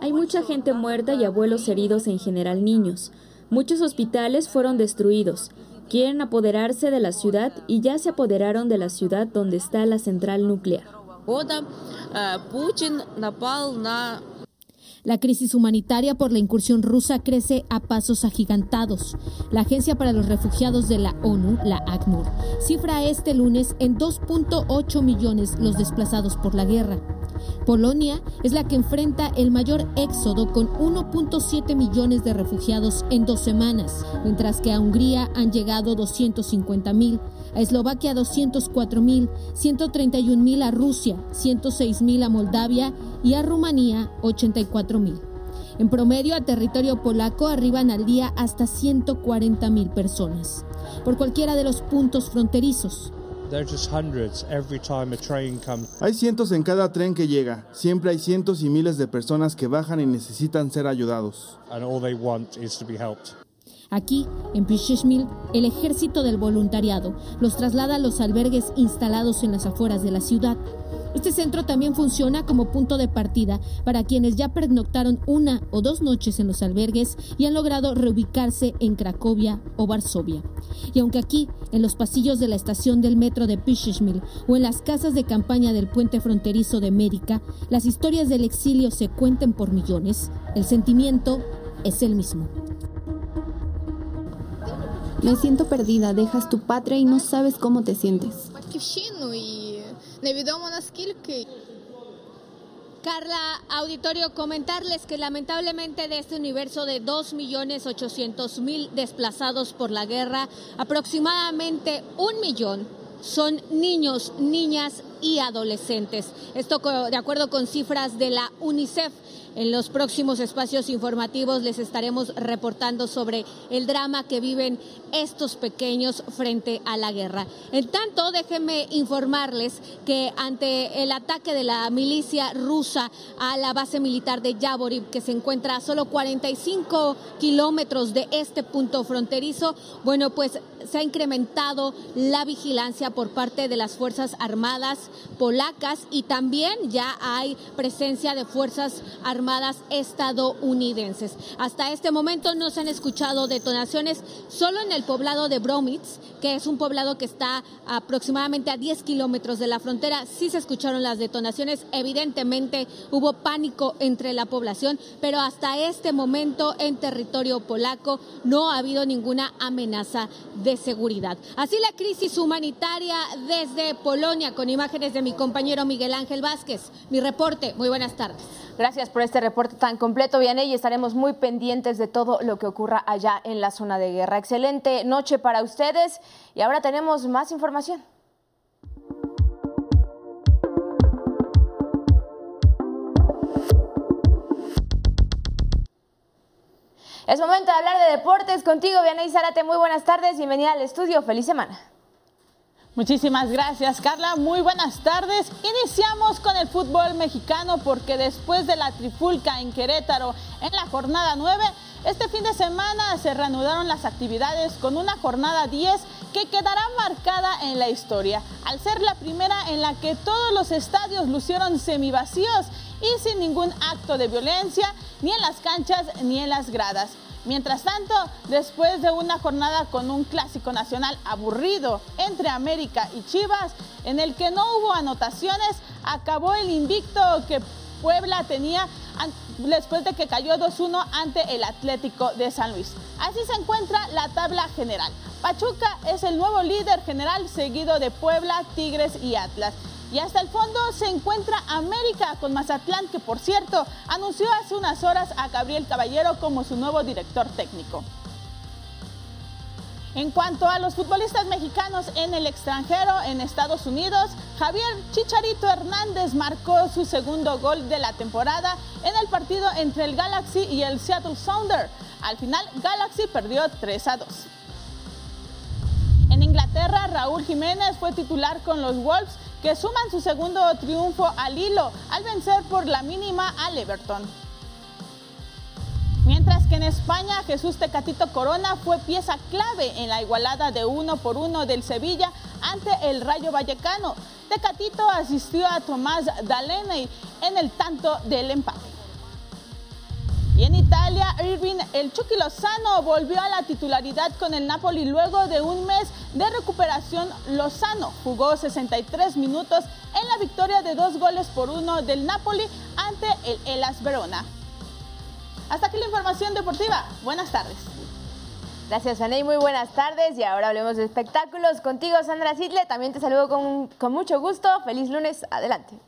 Hay 0.00 0.12
mucha 0.12 0.42
gente 0.42 0.72
muerta 0.72 1.12
y 1.12 1.24
abuelos 1.24 1.68
heridos, 1.68 2.06
en 2.06 2.18
general 2.18 2.64
niños. 2.64 3.12
Muchos 3.50 3.80
hospitales 3.80 4.48
fueron 4.48 4.78
destruidos. 4.78 5.50
Quieren 5.88 6.20
apoderarse 6.20 6.90
de 6.90 7.00
la 7.00 7.12
ciudad 7.12 7.52
y 7.66 7.80
ya 7.80 7.98
se 7.98 8.10
apoderaron 8.10 8.68
de 8.68 8.78
la 8.78 8.88
ciudad 8.88 9.26
donde 9.26 9.56
está 9.56 9.84
la 9.86 9.98
central 9.98 10.48
nuclear. 10.48 10.84
La 15.04 15.20
crisis 15.20 15.54
humanitaria 15.54 16.14
por 16.14 16.32
la 16.32 16.38
incursión 16.38 16.82
rusa 16.82 17.18
crece 17.18 17.66
a 17.68 17.80
pasos 17.80 18.24
agigantados. 18.24 19.16
La 19.50 19.60
Agencia 19.60 19.96
para 19.96 20.14
los 20.14 20.26
Refugiados 20.26 20.88
de 20.88 20.98
la 20.98 21.14
ONU, 21.22 21.58
la 21.62 21.84
ACNUR, 21.86 22.24
cifra 22.66 23.04
este 23.04 23.34
lunes 23.34 23.76
en 23.80 23.98
2.8 23.98 25.02
millones 25.02 25.56
los 25.60 25.76
desplazados 25.76 26.36
por 26.38 26.54
la 26.54 26.64
guerra. 26.64 26.98
Polonia 27.66 28.20
es 28.42 28.52
la 28.52 28.64
que 28.64 28.76
enfrenta 28.76 29.28
el 29.36 29.50
mayor 29.50 29.88
éxodo 29.96 30.52
con 30.52 30.68
1.7 30.68 31.74
millones 31.74 32.24
de 32.24 32.34
refugiados 32.34 33.04
en 33.10 33.24
dos 33.24 33.40
semanas, 33.40 34.04
mientras 34.22 34.60
que 34.60 34.72
a 34.72 34.80
Hungría 34.80 35.30
han 35.34 35.50
llegado 35.50 35.94
250 35.94 36.92
mil, 36.92 37.20
a 37.54 37.60
Eslovaquia 37.60 38.14
204 38.14 39.00
mil, 39.00 39.28
131 39.54 40.42
mil 40.42 40.62
a 40.62 40.70
Rusia, 40.70 41.16
106 41.32 42.02
mil 42.02 42.22
a 42.22 42.28
Moldavia 42.28 42.92
y 43.22 43.34
a 43.34 43.42
Rumanía 43.42 44.10
84 44.22 44.98
mil. 44.98 45.20
En 45.78 45.88
promedio, 45.88 46.36
a 46.36 46.40
territorio 46.40 47.02
polaco 47.02 47.48
arriban 47.48 47.90
al 47.90 48.04
día 48.04 48.32
hasta 48.36 48.66
140 48.66 49.70
mil 49.70 49.90
personas, 49.90 50.64
por 51.04 51.16
cualquiera 51.16 51.56
de 51.56 51.64
los 51.64 51.82
puntos 51.82 52.30
fronterizos. 52.30 53.12
Hay 56.00 56.12
cientos 56.12 56.50
en 56.50 56.64
cada 56.64 56.90
tren 56.90 57.14
que 57.14 57.28
llega. 57.28 57.68
Siempre 57.72 58.10
hay 58.10 58.18
cientos 58.18 58.64
y 58.64 58.68
miles 58.68 58.98
de 58.98 59.06
personas 59.06 59.54
que 59.54 59.68
bajan 59.68 60.00
y 60.00 60.06
necesitan 60.06 60.72
ser 60.72 60.88
ayudados. 60.88 61.58
Aquí, 63.90 64.26
en 64.54 64.64
Przyszmil, 64.64 65.28
el 65.52 65.66
ejército 65.66 66.24
del 66.24 66.36
voluntariado 66.36 67.14
los 67.40 67.56
traslada 67.56 67.94
a 67.94 67.98
los 68.00 68.20
albergues 68.20 68.72
instalados 68.74 69.44
en 69.44 69.52
las 69.52 69.66
afueras 69.66 70.02
de 70.02 70.10
la 70.10 70.20
ciudad. 70.20 70.56
Este 71.14 71.32
centro 71.32 71.64
también 71.64 71.94
funciona 71.94 72.44
como 72.44 72.72
punto 72.72 72.98
de 72.98 73.08
partida 73.08 73.60
para 73.84 74.04
quienes 74.04 74.36
ya 74.36 74.52
pernoctaron 74.52 75.20
una 75.26 75.62
o 75.70 75.80
dos 75.80 76.02
noches 76.02 76.40
en 76.40 76.48
los 76.48 76.62
albergues 76.62 77.16
y 77.38 77.46
han 77.46 77.54
logrado 77.54 77.94
reubicarse 77.94 78.74
en 78.80 78.96
Cracovia 78.96 79.60
o 79.76 79.86
Varsovia. 79.86 80.42
Y 80.92 80.98
aunque 80.98 81.18
aquí, 81.18 81.48
en 81.72 81.82
los 81.82 81.94
pasillos 81.94 82.40
de 82.40 82.48
la 82.48 82.56
estación 82.56 83.00
del 83.00 83.16
metro 83.16 83.46
de 83.46 83.58
Przyszmil 83.58 84.22
o 84.48 84.56
en 84.56 84.62
las 84.62 84.82
casas 84.82 85.14
de 85.14 85.24
campaña 85.24 85.72
del 85.72 85.88
puente 85.88 86.20
fronterizo 86.20 86.80
de 86.80 86.88
América, 86.88 87.40
las 87.70 87.86
historias 87.86 88.28
del 88.28 88.44
exilio 88.44 88.90
se 88.90 89.08
cuenten 89.08 89.52
por 89.52 89.72
millones, 89.72 90.30
el 90.54 90.64
sentimiento 90.64 91.40
es 91.84 92.02
el 92.02 92.16
mismo. 92.16 92.48
Me 95.22 95.36
siento 95.36 95.66
perdida, 95.66 96.12
dejas 96.12 96.50
tu 96.50 96.58
patria 96.58 96.98
y 96.98 97.04
no 97.04 97.18
sabes 97.18 97.54
cómo 97.54 97.82
te 97.82 97.94
sientes. 97.94 98.50
Carla, 103.02 103.60
auditorio, 103.68 104.32
comentarles 104.32 105.04
que 105.04 105.18
lamentablemente 105.18 106.08
de 106.08 106.18
este 106.18 106.36
universo 106.36 106.86
de 106.86 107.02
2.800.000 107.02 108.90
desplazados 108.92 109.74
por 109.74 109.90
la 109.90 110.06
guerra, 110.06 110.48
aproximadamente 110.78 112.02
un 112.16 112.40
millón 112.40 112.88
son 113.20 113.60
niños, 113.70 114.32
niñas 114.38 115.02
y 115.24 115.38
adolescentes. 115.38 116.26
Esto 116.54 116.78
de 116.78 117.16
acuerdo 117.16 117.48
con 117.48 117.66
cifras 117.66 118.18
de 118.18 118.30
la 118.30 118.52
UNICEF. 118.60 119.12
En 119.56 119.70
los 119.70 119.88
próximos 119.88 120.40
espacios 120.40 120.88
informativos 120.88 121.62
les 121.62 121.78
estaremos 121.78 122.34
reportando 122.34 123.06
sobre 123.06 123.44
el 123.70 123.86
drama 123.86 124.24
que 124.24 124.40
viven 124.40 124.80
estos 125.12 125.54
pequeños 125.54 126.24
frente 126.36 126.82
a 126.84 126.96
la 126.96 127.12
guerra. 127.12 127.46
En 127.70 127.86
tanto, 127.86 128.32
déjenme 128.32 128.88
informarles 128.90 129.74
que 130.04 130.32
ante 130.36 131.04
el 131.04 131.12
ataque 131.12 131.54
de 131.54 131.62
la 131.62 131.88
milicia 131.90 132.52
rusa 132.52 133.12
a 133.38 133.56
la 133.56 133.72
base 133.72 134.00
militar 134.00 134.42
de 134.42 134.54
Yavoriv, 134.54 135.08
que 135.10 135.20
se 135.20 135.30
encuentra 135.30 135.76
a 135.76 135.80
solo 135.80 136.06
45 136.06 137.16
kilómetros 137.38 138.12
de 138.12 138.26
este 138.32 138.64
punto 138.64 139.04
fronterizo, 139.04 139.76
bueno, 140.02 140.30
pues 140.30 140.58
se 140.90 140.98
ha 140.98 141.02
incrementado 141.04 141.94
la 142.16 142.44
vigilancia 142.44 143.10
por 143.10 143.30
parte 143.30 143.68
de 143.68 143.76
las 143.76 143.92
Fuerzas 143.92 144.34
Armadas 144.40 144.98
polacas 145.38 146.00
y 146.10 146.22
también 146.22 146.90
ya 146.90 147.16
hay 147.20 147.56
presencia 147.76 148.34
de 148.34 148.44
Fuerzas 148.44 149.02
Armadas 149.24 149.76
estadounidenses. 149.90 151.32
Hasta 151.58 151.92
este 151.92 152.10
momento 152.10 152.54
no 152.54 152.70
se 152.70 152.80
han 152.80 152.88
escuchado 152.88 153.48
detonaciones 153.48 154.22
solo 154.48 154.80
en 154.80 154.92
el 154.92 155.04
poblado 155.04 155.48
de 155.48 155.58
Bromitz, 155.58 156.18
que 156.40 156.54
es 156.54 156.66
un 156.66 156.78
poblado 156.78 157.18
que 157.18 157.24
está 157.24 157.64
aproximadamente 157.86 158.70
a 158.70 158.76
10 158.76 159.02
kilómetros 159.02 159.58
de 159.58 159.66
la 159.66 159.80
frontera. 159.80 160.24
Sí 160.26 160.50
se 160.50 160.58
escucharon 160.58 161.02
las 161.02 161.18
detonaciones, 161.18 161.86
evidentemente 161.92 162.86
hubo 163.10 163.32
pánico 163.32 163.94
entre 163.98 164.32
la 164.32 164.46
población, 164.46 164.98
pero 165.20 165.40
hasta 165.40 165.78
este 165.78 166.12
momento 166.12 166.74
en 166.78 166.96
territorio 166.96 167.60
polaco 167.60 168.20
no 168.44 168.70
ha 168.70 168.78
habido 168.78 169.06
ninguna 169.06 169.52
amenaza 169.58 170.28
de 170.62 170.76
seguridad. 170.76 171.36
Así 171.56 171.76
la 171.80 171.96
crisis 171.96 172.38
humanitaria 172.38 173.16
desde 173.46 173.94
Polonia 173.94 174.54
con 174.54 174.68
imágenes 174.68 174.93
de 174.94 175.22
mi 175.22 175.32
compañero 175.32 175.84
Miguel 175.84 176.14
Ángel 176.14 176.40
Vázquez. 176.40 176.92
Mi 177.10 177.18
reporte, 177.18 177.74
muy 177.74 177.88
buenas 177.88 178.14
tardes. 178.14 178.40
Gracias 178.78 179.10
por 179.10 179.22
este 179.22 179.40
reporte 179.40 179.74
tan 179.74 179.96
completo, 179.96 180.38
Vianey, 180.38 180.70
y 180.70 180.74
estaremos 180.74 181.14
muy 181.14 181.32
pendientes 181.32 181.98
de 181.98 182.06
todo 182.06 182.38
lo 182.42 182.60
que 182.60 182.66
ocurra 182.66 183.02
allá 183.04 183.40
en 183.42 183.60
la 183.60 183.72
zona 183.72 183.98
de 183.98 184.12
guerra. 184.12 184.38
Excelente 184.38 185.02
noche 185.04 185.40
para 185.40 185.64
ustedes 185.64 186.20
y 186.54 186.60
ahora 186.60 186.80
tenemos 186.80 187.26
más 187.26 187.50
información. 187.50 188.04
Es 197.26 197.40
momento 197.40 197.66
de 197.66 197.78
hablar 197.78 198.06
de 198.06 198.16
deportes 198.16 198.62
contigo, 198.62 199.02
Vianey 199.02 199.28
Zárate. 199.28 199.64
Muy 199.64 199.76
buenas 199.76 200.04
tardes, 200.04 200.36
bienvenida 200.36 200.70
al 200.70 200.82
estudio. 200.82 201.20
Feliz 201.22 201.46
semana. 201.46 201.93
Muchísimas 202.96 203.50
gracias, 203.50 204.00
Carla. 204.00 204.36
Muy 204.36 204.60
buenas 204.60 205.00
tardes. 205.00 205.50
Iniciamos 205.64 206.38
con 206.38 206.56
el 206.56 206.68
fútbol 206.68 207.14
mexicano 207.14 207.78
porque 207.78 208.16
después 208.16 208.68
de 208.68 208.76
la 208.76 208.92
trifulca 208.92 209.60
en 209.60 209.72
Querétaro 209.72 210.32
en 210.60 210.70
la 210.70 210.86
jornada 210.86 211.34
9, 211.34 211.64
este 212.04 212.28
fin 212.28 212.44
de 212.44 212.54
semana 212.54 213.18
se 213.18 213.34
reanudaron 213.34 213.88
las 213.88 214.04
actividades 214.04 214.74
con 214.74 214.96
una 214.96 215.16
jornada 215.16 215.66
10 215.66 216.02
que 216.32 216.46
quedará 216.46 216.82
marcada 216.96 217.64
en 217.64 217.80
la 217.80 217.88
historia, 217.88 218.40
al 218.64 218.78
ser 218.78 219.00
la 219.00 219.16
primera 219.16 219.56
en 219.70 219.82
la 219.82 219.94
que 219.94 220.14
todos 220.14 220.52
los 220.52 220.70
estadios 220.70 221.26
lucieron 221.26 221.80
semivacíos 221.80 222.66
y 223.00 223.28
sin 223.28 223.40
ningún 223.40 223.72
acto 223.90 224.18
de 224.18 224.28
violencia, 224.28 224.94
ni 225.20 225.32
en 225.32 225.40
las 225.40 225.56
canchas 225.56 226.06
ni 226.22 226.38
en 226.38 226.48
las 226.48 226.70
gradas. 226.70 227.10
Mientras 227.44 227.82
tanto, 227.82 228.14
después 228.48 229.02
de 229.02 229.10
una 229.10 229.38
jornada 229.38 229.84
con 229.86 230.10
un 230.10 230.24
clásico 230.24 230.72
nacional 230.72 231.18
aburrido 231.24 232.00
entre 232.16 232.48
América 232.48 233.08
y 233.14 233.22
Chivas, 233.22 233.72
en 234.04 234.18
el 234.18 234.34
que 234.34 234.50
no 234.50 234.64
hubo 234.78 234.92
anotaciones, 234.94 235.76
acabó 236.04 236.54
el 236.54 236.70
invicto 236.70 237.20
que 237.46 237.60
Puebla 238.00 238.44
tenía 238.44 238.88
después 239.58 240.04
de 240.04 240.14
que 240.14 240.26
cayó 240.26 240.54
2-1 240.54 241.06
ante 241.12 241.54
el 241.54 241.64
Atlético 241.64 242.32
de 242.34 242.50
San 242.50 242.72
Luis. 242.72 242.92
Así 243.20 243.38
se 243.46 243.60
encuentra 243.60 244.08
la 244.08 244.28
tabla 244.30 244.68
general. 244.74 245.12
Pachuca 245.40 245.98
es 246.12 246.22
el 246.22 246.38
nuevo 246.38 246.62
líder 246.62 247.02
general 247.04 247.48
seguido 247.48 247.98
de 247.98 248.10
Puebla, 248.10 248.62
Tigres 248.74 249.22
y 249.22 249.36
Atlas. 249.36 249.74
Y 250.14 250.20
hasta 250.20 250.40
el 250.40 250.48
fondo 250.48 250.78
se 250.96 251.06
encuentra 251.06 251.60
América 251.66 252.36
con 252.40 252.52
Mazatlán, 252.52 253.08
que 253.08 253.18
por 253.18 253.40
cierto 253.40 253.84
anunció 254.06 254.46
hace 254.62 254.76
unas 254.76 255.02
horas 255.02 255.30
a 255.36 255.48
Gabriel 255.48 255.88
Caballero 255.88 256.38
como 256.38 256.62
su 256.62 256.76
nuevo 256.76 257.02
director 257.02 257.48
técnico. 257.48 258.04
En 260.14 260.30
cuanto 260.30 260.68
a 260.68 260.78
los 260.78 260.94
futbolistas 260.94 261.46
mexicanos 261.46 262.06
en 262.14 262.32
el 262.32 262.46
extranjero, 262.46 263.22
en 263.26 263.40
Estados 263.40 263.86
Unidos, 263.86 264.30
Javier 264.56 264.86
Chicharito 265.10 265.68
Hernández 265.68 266.32
marcó 266.34 266.88
su 266.90 267.04
segundo 267.04 267.58
gol 267.58 267.88
de 267.88 267.98
la 267.98 268.12
temporada 268.12 268.76
en 269.02 269.16
el 269.16 269.26
partido 269.26 269.68
entre 269.78 270.04
el 270.04 270.14
Galaxy 270.14 270.60
y 270.60 270.84
el 270.84 271.00
Seattle 271.00 271.34
Sounder. 271.34 271.90
Al 272.22 272.36
final, 272.36 272.64
Galaxy 272.80 273.26
perdió 273.32 273.64
3 273.80 274.06
a 274.06 274.16
2. 274.18 274.28
En 276.30 276.42
Inglaterra, 276.44 277.08
Raúl 277.08 277.44
Jiménez 277.44 277.96
fue 277.98 278.12
titular 278.12 278.60
con 278.60 278.80
los 278.80 278.94
Wolves 278.96 279.38
que 279.64 279.74
suman 279.74 280.10
su 280.10 280.20
segundo 280.20 280.60
triunfo 280.78 281.26
al 281.38 281.56
hilo 281.56 281.90
al 282.10 282.22
vencer 282.22 282.62
por 282.64 282.86
la 282.86 283.02
mínima 283.02 283.54
al 283.64 283.78
Everton. 283.78 284.22
Mientras 286.26 286.66
que 286.66 286.74
en 286.74 286.82
España 286.82 287.42
Jesús 287.46 287.76
Tecatito 287.76 288.26
Corona 288.28 288.76
fue 288.76 288.98
pieza 288.98 289.38
clave 289.50 289.90
en 290.02 290.10
la 290.10 290.20
igualada 290.20 290.70
de 290.70 290.84
uno 290.84 291.16
por 291.16 291.38
uno 291.38 291.64
del 291.64 291.82
Sevilla 291.82 292.30
ante 292.60 292.90
el 293.04 293.22
Rayo 293.22 293.52
Vallecano. 293.52 294.14
Tecatito 294.50 295.08
asistió 295.08 295.66
a 295.66 295.80
Tomás 295.80 296.26
Daleney 296.42 297.08
en 297.40 297.56
el 297.56 297.70
tanto 297.70 298.18
del 298.24 298.50
empate. 298.50 298.93
Y 300.56 300.62
en 300.62 300.76
Italia, 300.76 301.34
Irving 301.44 301.78
El 301.92 302.12
Chucky 302.12 302.36
Lozano 302.36 303.02
volvió 303.02 303.40
a 303.40 303.48
la 303.48 303.62
titularidad 303.64 304.30
con 304.38 304.54
el 304.54 304.68
Napoli 304.68 305.04
luego 305.04 305.48
de 305.48 305.60
un 305.60 305.84
mes 305.84 306.08
de 306.32 306.48
recuperación. 306.48 307.28
Lozano 307.48 308.12
jugó 308.22 308.56
63 308.56 309.36
minutos 309.36 309.84
en 310.20 310.28
la 310.28 310.38
victoria 310.38 310.82
de 310.82 310.94
dos 310.94 311.18
goles 311.18 311.48
por 311.48 311.70
uno 311.70 312.02
del 312.02 312.24
Napoli 312.24 312.64
ante 312.96 313.26
el 313.46 313.58
Elas 313.66 314.00
Verona. 314.04 314.44
Hasta 315.70 315.88
aquí 315.88 315.96
la 315.98 316.06
información 316.06 316.54
deportiva. 316.54 317.04
Buenas 317.24 317.50
tardes. 317.50 317.76
Gracias, 318.88 319.20
Aney. 319.20 319.42
Muy 319.42 319.56
buenas 319.56 319.88
tardes. 319.90 320.38
Y 320.38 320.44
ahora 320.44 320.68
hablemos 320.68 320.96
de 320.96 321.04
espectáculos. 321.04 321.80
Contigo, 321.80 322.16
Sandra 322.24 322.54
Sidle. 322.54 322.86
También 322.86 323.12
te 323.12 323.18
saludo 323.18 323.48
con, 323.48 323.88
con 323.98 324.12
mucho 324.12 324.38
gusto. 324.38 324.68
Feliz 324.84 325.10
lunes. 325.10 325.44
Adelante. 325.50 325.98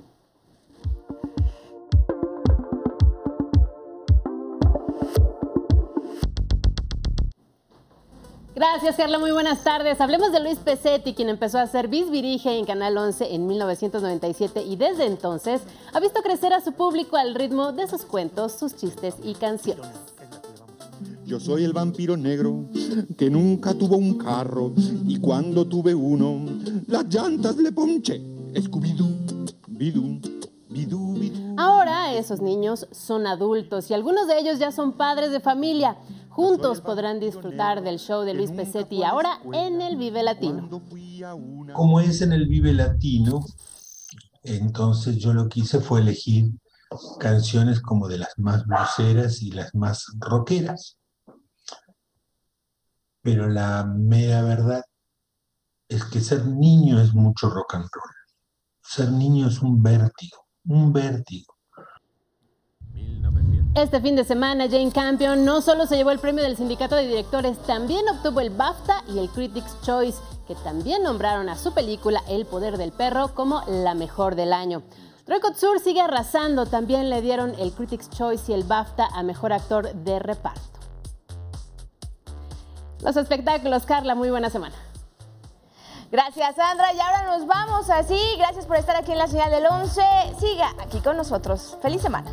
Gracias, 8.56 8.96
Carla. 8.96 9.18
Muy 9.18 9.32
buenas 9.32 9.62
tardes. 9.62 10.00
Hablemos 10.00 10.32
de 10.32 10.40
Luis 10.40 10.56
Pesetti, 10.56 11.12
quien 11.12 11.28
empezó 11.28 11.58
a 11.58 11.66
ser 11.66 11.88
bisvirige 11.88 12.58
en 12.58 12.64
Canal 12.64 12.96
11 12.96 13.34
en 13.34 13.46
1997 13.46 14.62
y 14.62 14.76
desde 14.76 15.04
entonces 15.04 15.60
ha 15.92 16.00
visto 16.00 16.22
crecer 16.22 16.54
a 16.54 16.62
su 16.62 16.72
público 16.72 17.18
al 17.18 17.34
ritmo 17.34 17.72
de 17.72 17.86
sus 17.86 18.06
cuentos, 18.06 18.52
sus 18.52 18.74
chistes 18.74 19.16
y 19.22 19.34
canciones. 19.34 19.86
Yo 21.26 21.38
soy 21.38 21.64
el 21.64 21.74
vampiro 21.74 22.16
negro 22.16 22.64
que 23.18 23.28
nunca 23.28 23.74
tuvo 23.74 23.98
un 23.98 24.16
carro 24.16 24.72
y 25.06 25.20
cuando 25.20 25.66
tuve 25.66 25.94
uno, 25.94 26.40
las 26.86 27.04
llantas 27.14 27.58
le 27.58 27.72
ponché. 27.72 28.22
Scooby-Doo, 28.54 29.52
bidú, 29.66 30.18
bidú, 30.70 31.12
bidú. 31.12 31.54
Ahora 31.58 32.14
esos 32.14 32.40
niños 32.40 32.88
son 32.90 33.26
adultos 33.26 33.90
y 33.90 33.94
algunos 33.94 34.26
de 34.26 34.38
ellos 34.38 34.58
ya 34.58 34.72
son 34.72 34.92
padres 34.92 35.30
de 35.30 35.40
familia. 35.40 35.98
Juntos 36.36 36.82
podrán 36.82 37.18
disfrutar 37.18 37.82
del 37.82 37.98
show 37.98 38.20
de 38.20 38.34
Luis 38.34 38.50
Pesetti 38.50 39.02
ahora 39.02 39.40
en 39.54 39.80
el 39.80 39.96
Vive 39.96 40.22
Latino. 40.22 40.68
Como 41.72 41.98
es 42.00 42.20
en 42.20 42.34
el 42.34 42.46
Vive 42.46 42.74
Latino, 42.74 43.42
entonces 44.42 45.16
yo 45.16 45.32
lo 45.32 45.48
que 45.48 45.60
hice 45.60 45.80
fue 45.80 46.00
elegir 46.00 46.50
canciones 47.18 47.80
como 47.80 48.06
de 48.06 48.18
las 48.18 48.34
más 48.36 48.66
bluseras 48.66 49.40
y 49.40 49.50
las 49.52 49.74
más 49.74 50.04
rockeras. 50.18 50.98
Pero 53.22 53.48
la 53.48 53.86
mera 53.86 54.42
verdad 54.42 54.84
es 55.88 56.04
que 56.04 56.20
ser 56.20 56.44
niño 56.44 57.00
es 57.00 57.14
mucho 57.14 57.48
rock 57.48 57.76
and 57.76 57.88
roll. 57.90 58.14
Ser 58.82 59.10
niño 59.10 59.48
es 59.48 59.62
un 59.62 59.82
vértigo, 59.82 60.36
un 60.66 60.92
vértigo. 60.92 61.55
Este 63.76 64.00
fin 64.00 64.16
de 64.16 64.24
semana, 64.24 64.70
Jane 64.70 64.90
Campion 64.90 65.44
no 65.44 65.60
solo 65.60 65.84
se 65.84 65.98
llevó 65.98 66.10
el 66.10 66.18
premio 66.18 66.42
del 66.42 66.56
sindicato 66.56 66.96
de 66.96 67.06
directores, 67.06 67.58
también 67.64 68.08
obtuvo 68.08 68.40
el 68.40 68.48
BAFTA 68.48 69.04
y 69.06 69.18
el 69.18 69.28
Critics' 69.28 69.78
Choice, 69.82 70.18
que 70.48 70.54
también 70.54 71.02
nombraron 71.02 71.50
a 71.50 71.58
su 71.58 71.74
película 71.74 72.22
El 72.26 72.46
Poder 72.46 72.78
del 72.78 72.90
Perro 72.90 73.34
como 73.34 73.62
la 73.68 73.92
mejor 73.92 74.34
del 74.34 74.54
año. 74.54 74.82
Troy 75.26 75.40
Kotsur 75.40 75.78
sigue 75.78 76.00
arrasando, 76.00 76.64
también 76.64 77.10
le 77.10 77.20
dieron 77.20 77.54
el 77.58 77.70
Critics' 77.74 78.08
Choice 78.08 78.50
y 78.50 78.54
el 78.54 78.64
BAFTA 78.64 79.08
a 79.12 79.22
Mejor 79.22 79.52
Actor 79.52 79.92
de 79.92 80.20
Reparto. 80.20 80.80
Los 83.02 83.18
espectáculos, 83.18 83.84
Carla, 83.84 84.14
muy 84.14 84.30
buena 84.30 84.48
semana. 84.48 84.74
Gracias, 86.10 86.56
Sandra. 86.56 86.94
Y 86.94 86.98
ahora 86.98 87.36
nos 87.36 87.46
vamos 87.46 87.90
así. 87.90 88.18
Gracias 88.38 88.64
por 88.64 88.76
estar 88.76 88.96
aquí 88.96 89.12
en 89.12 89.18
la 89.18 89.26
señal 89.26 89.50
del 89.50 89.66
11. 89.66 90.00
Siga 90.40 90.72
aquí 90.80 91.00
con 91.00 91.18
nosotros. 91.18 91.76
Feliz 91.82 92.00
semana. 92.00 92.30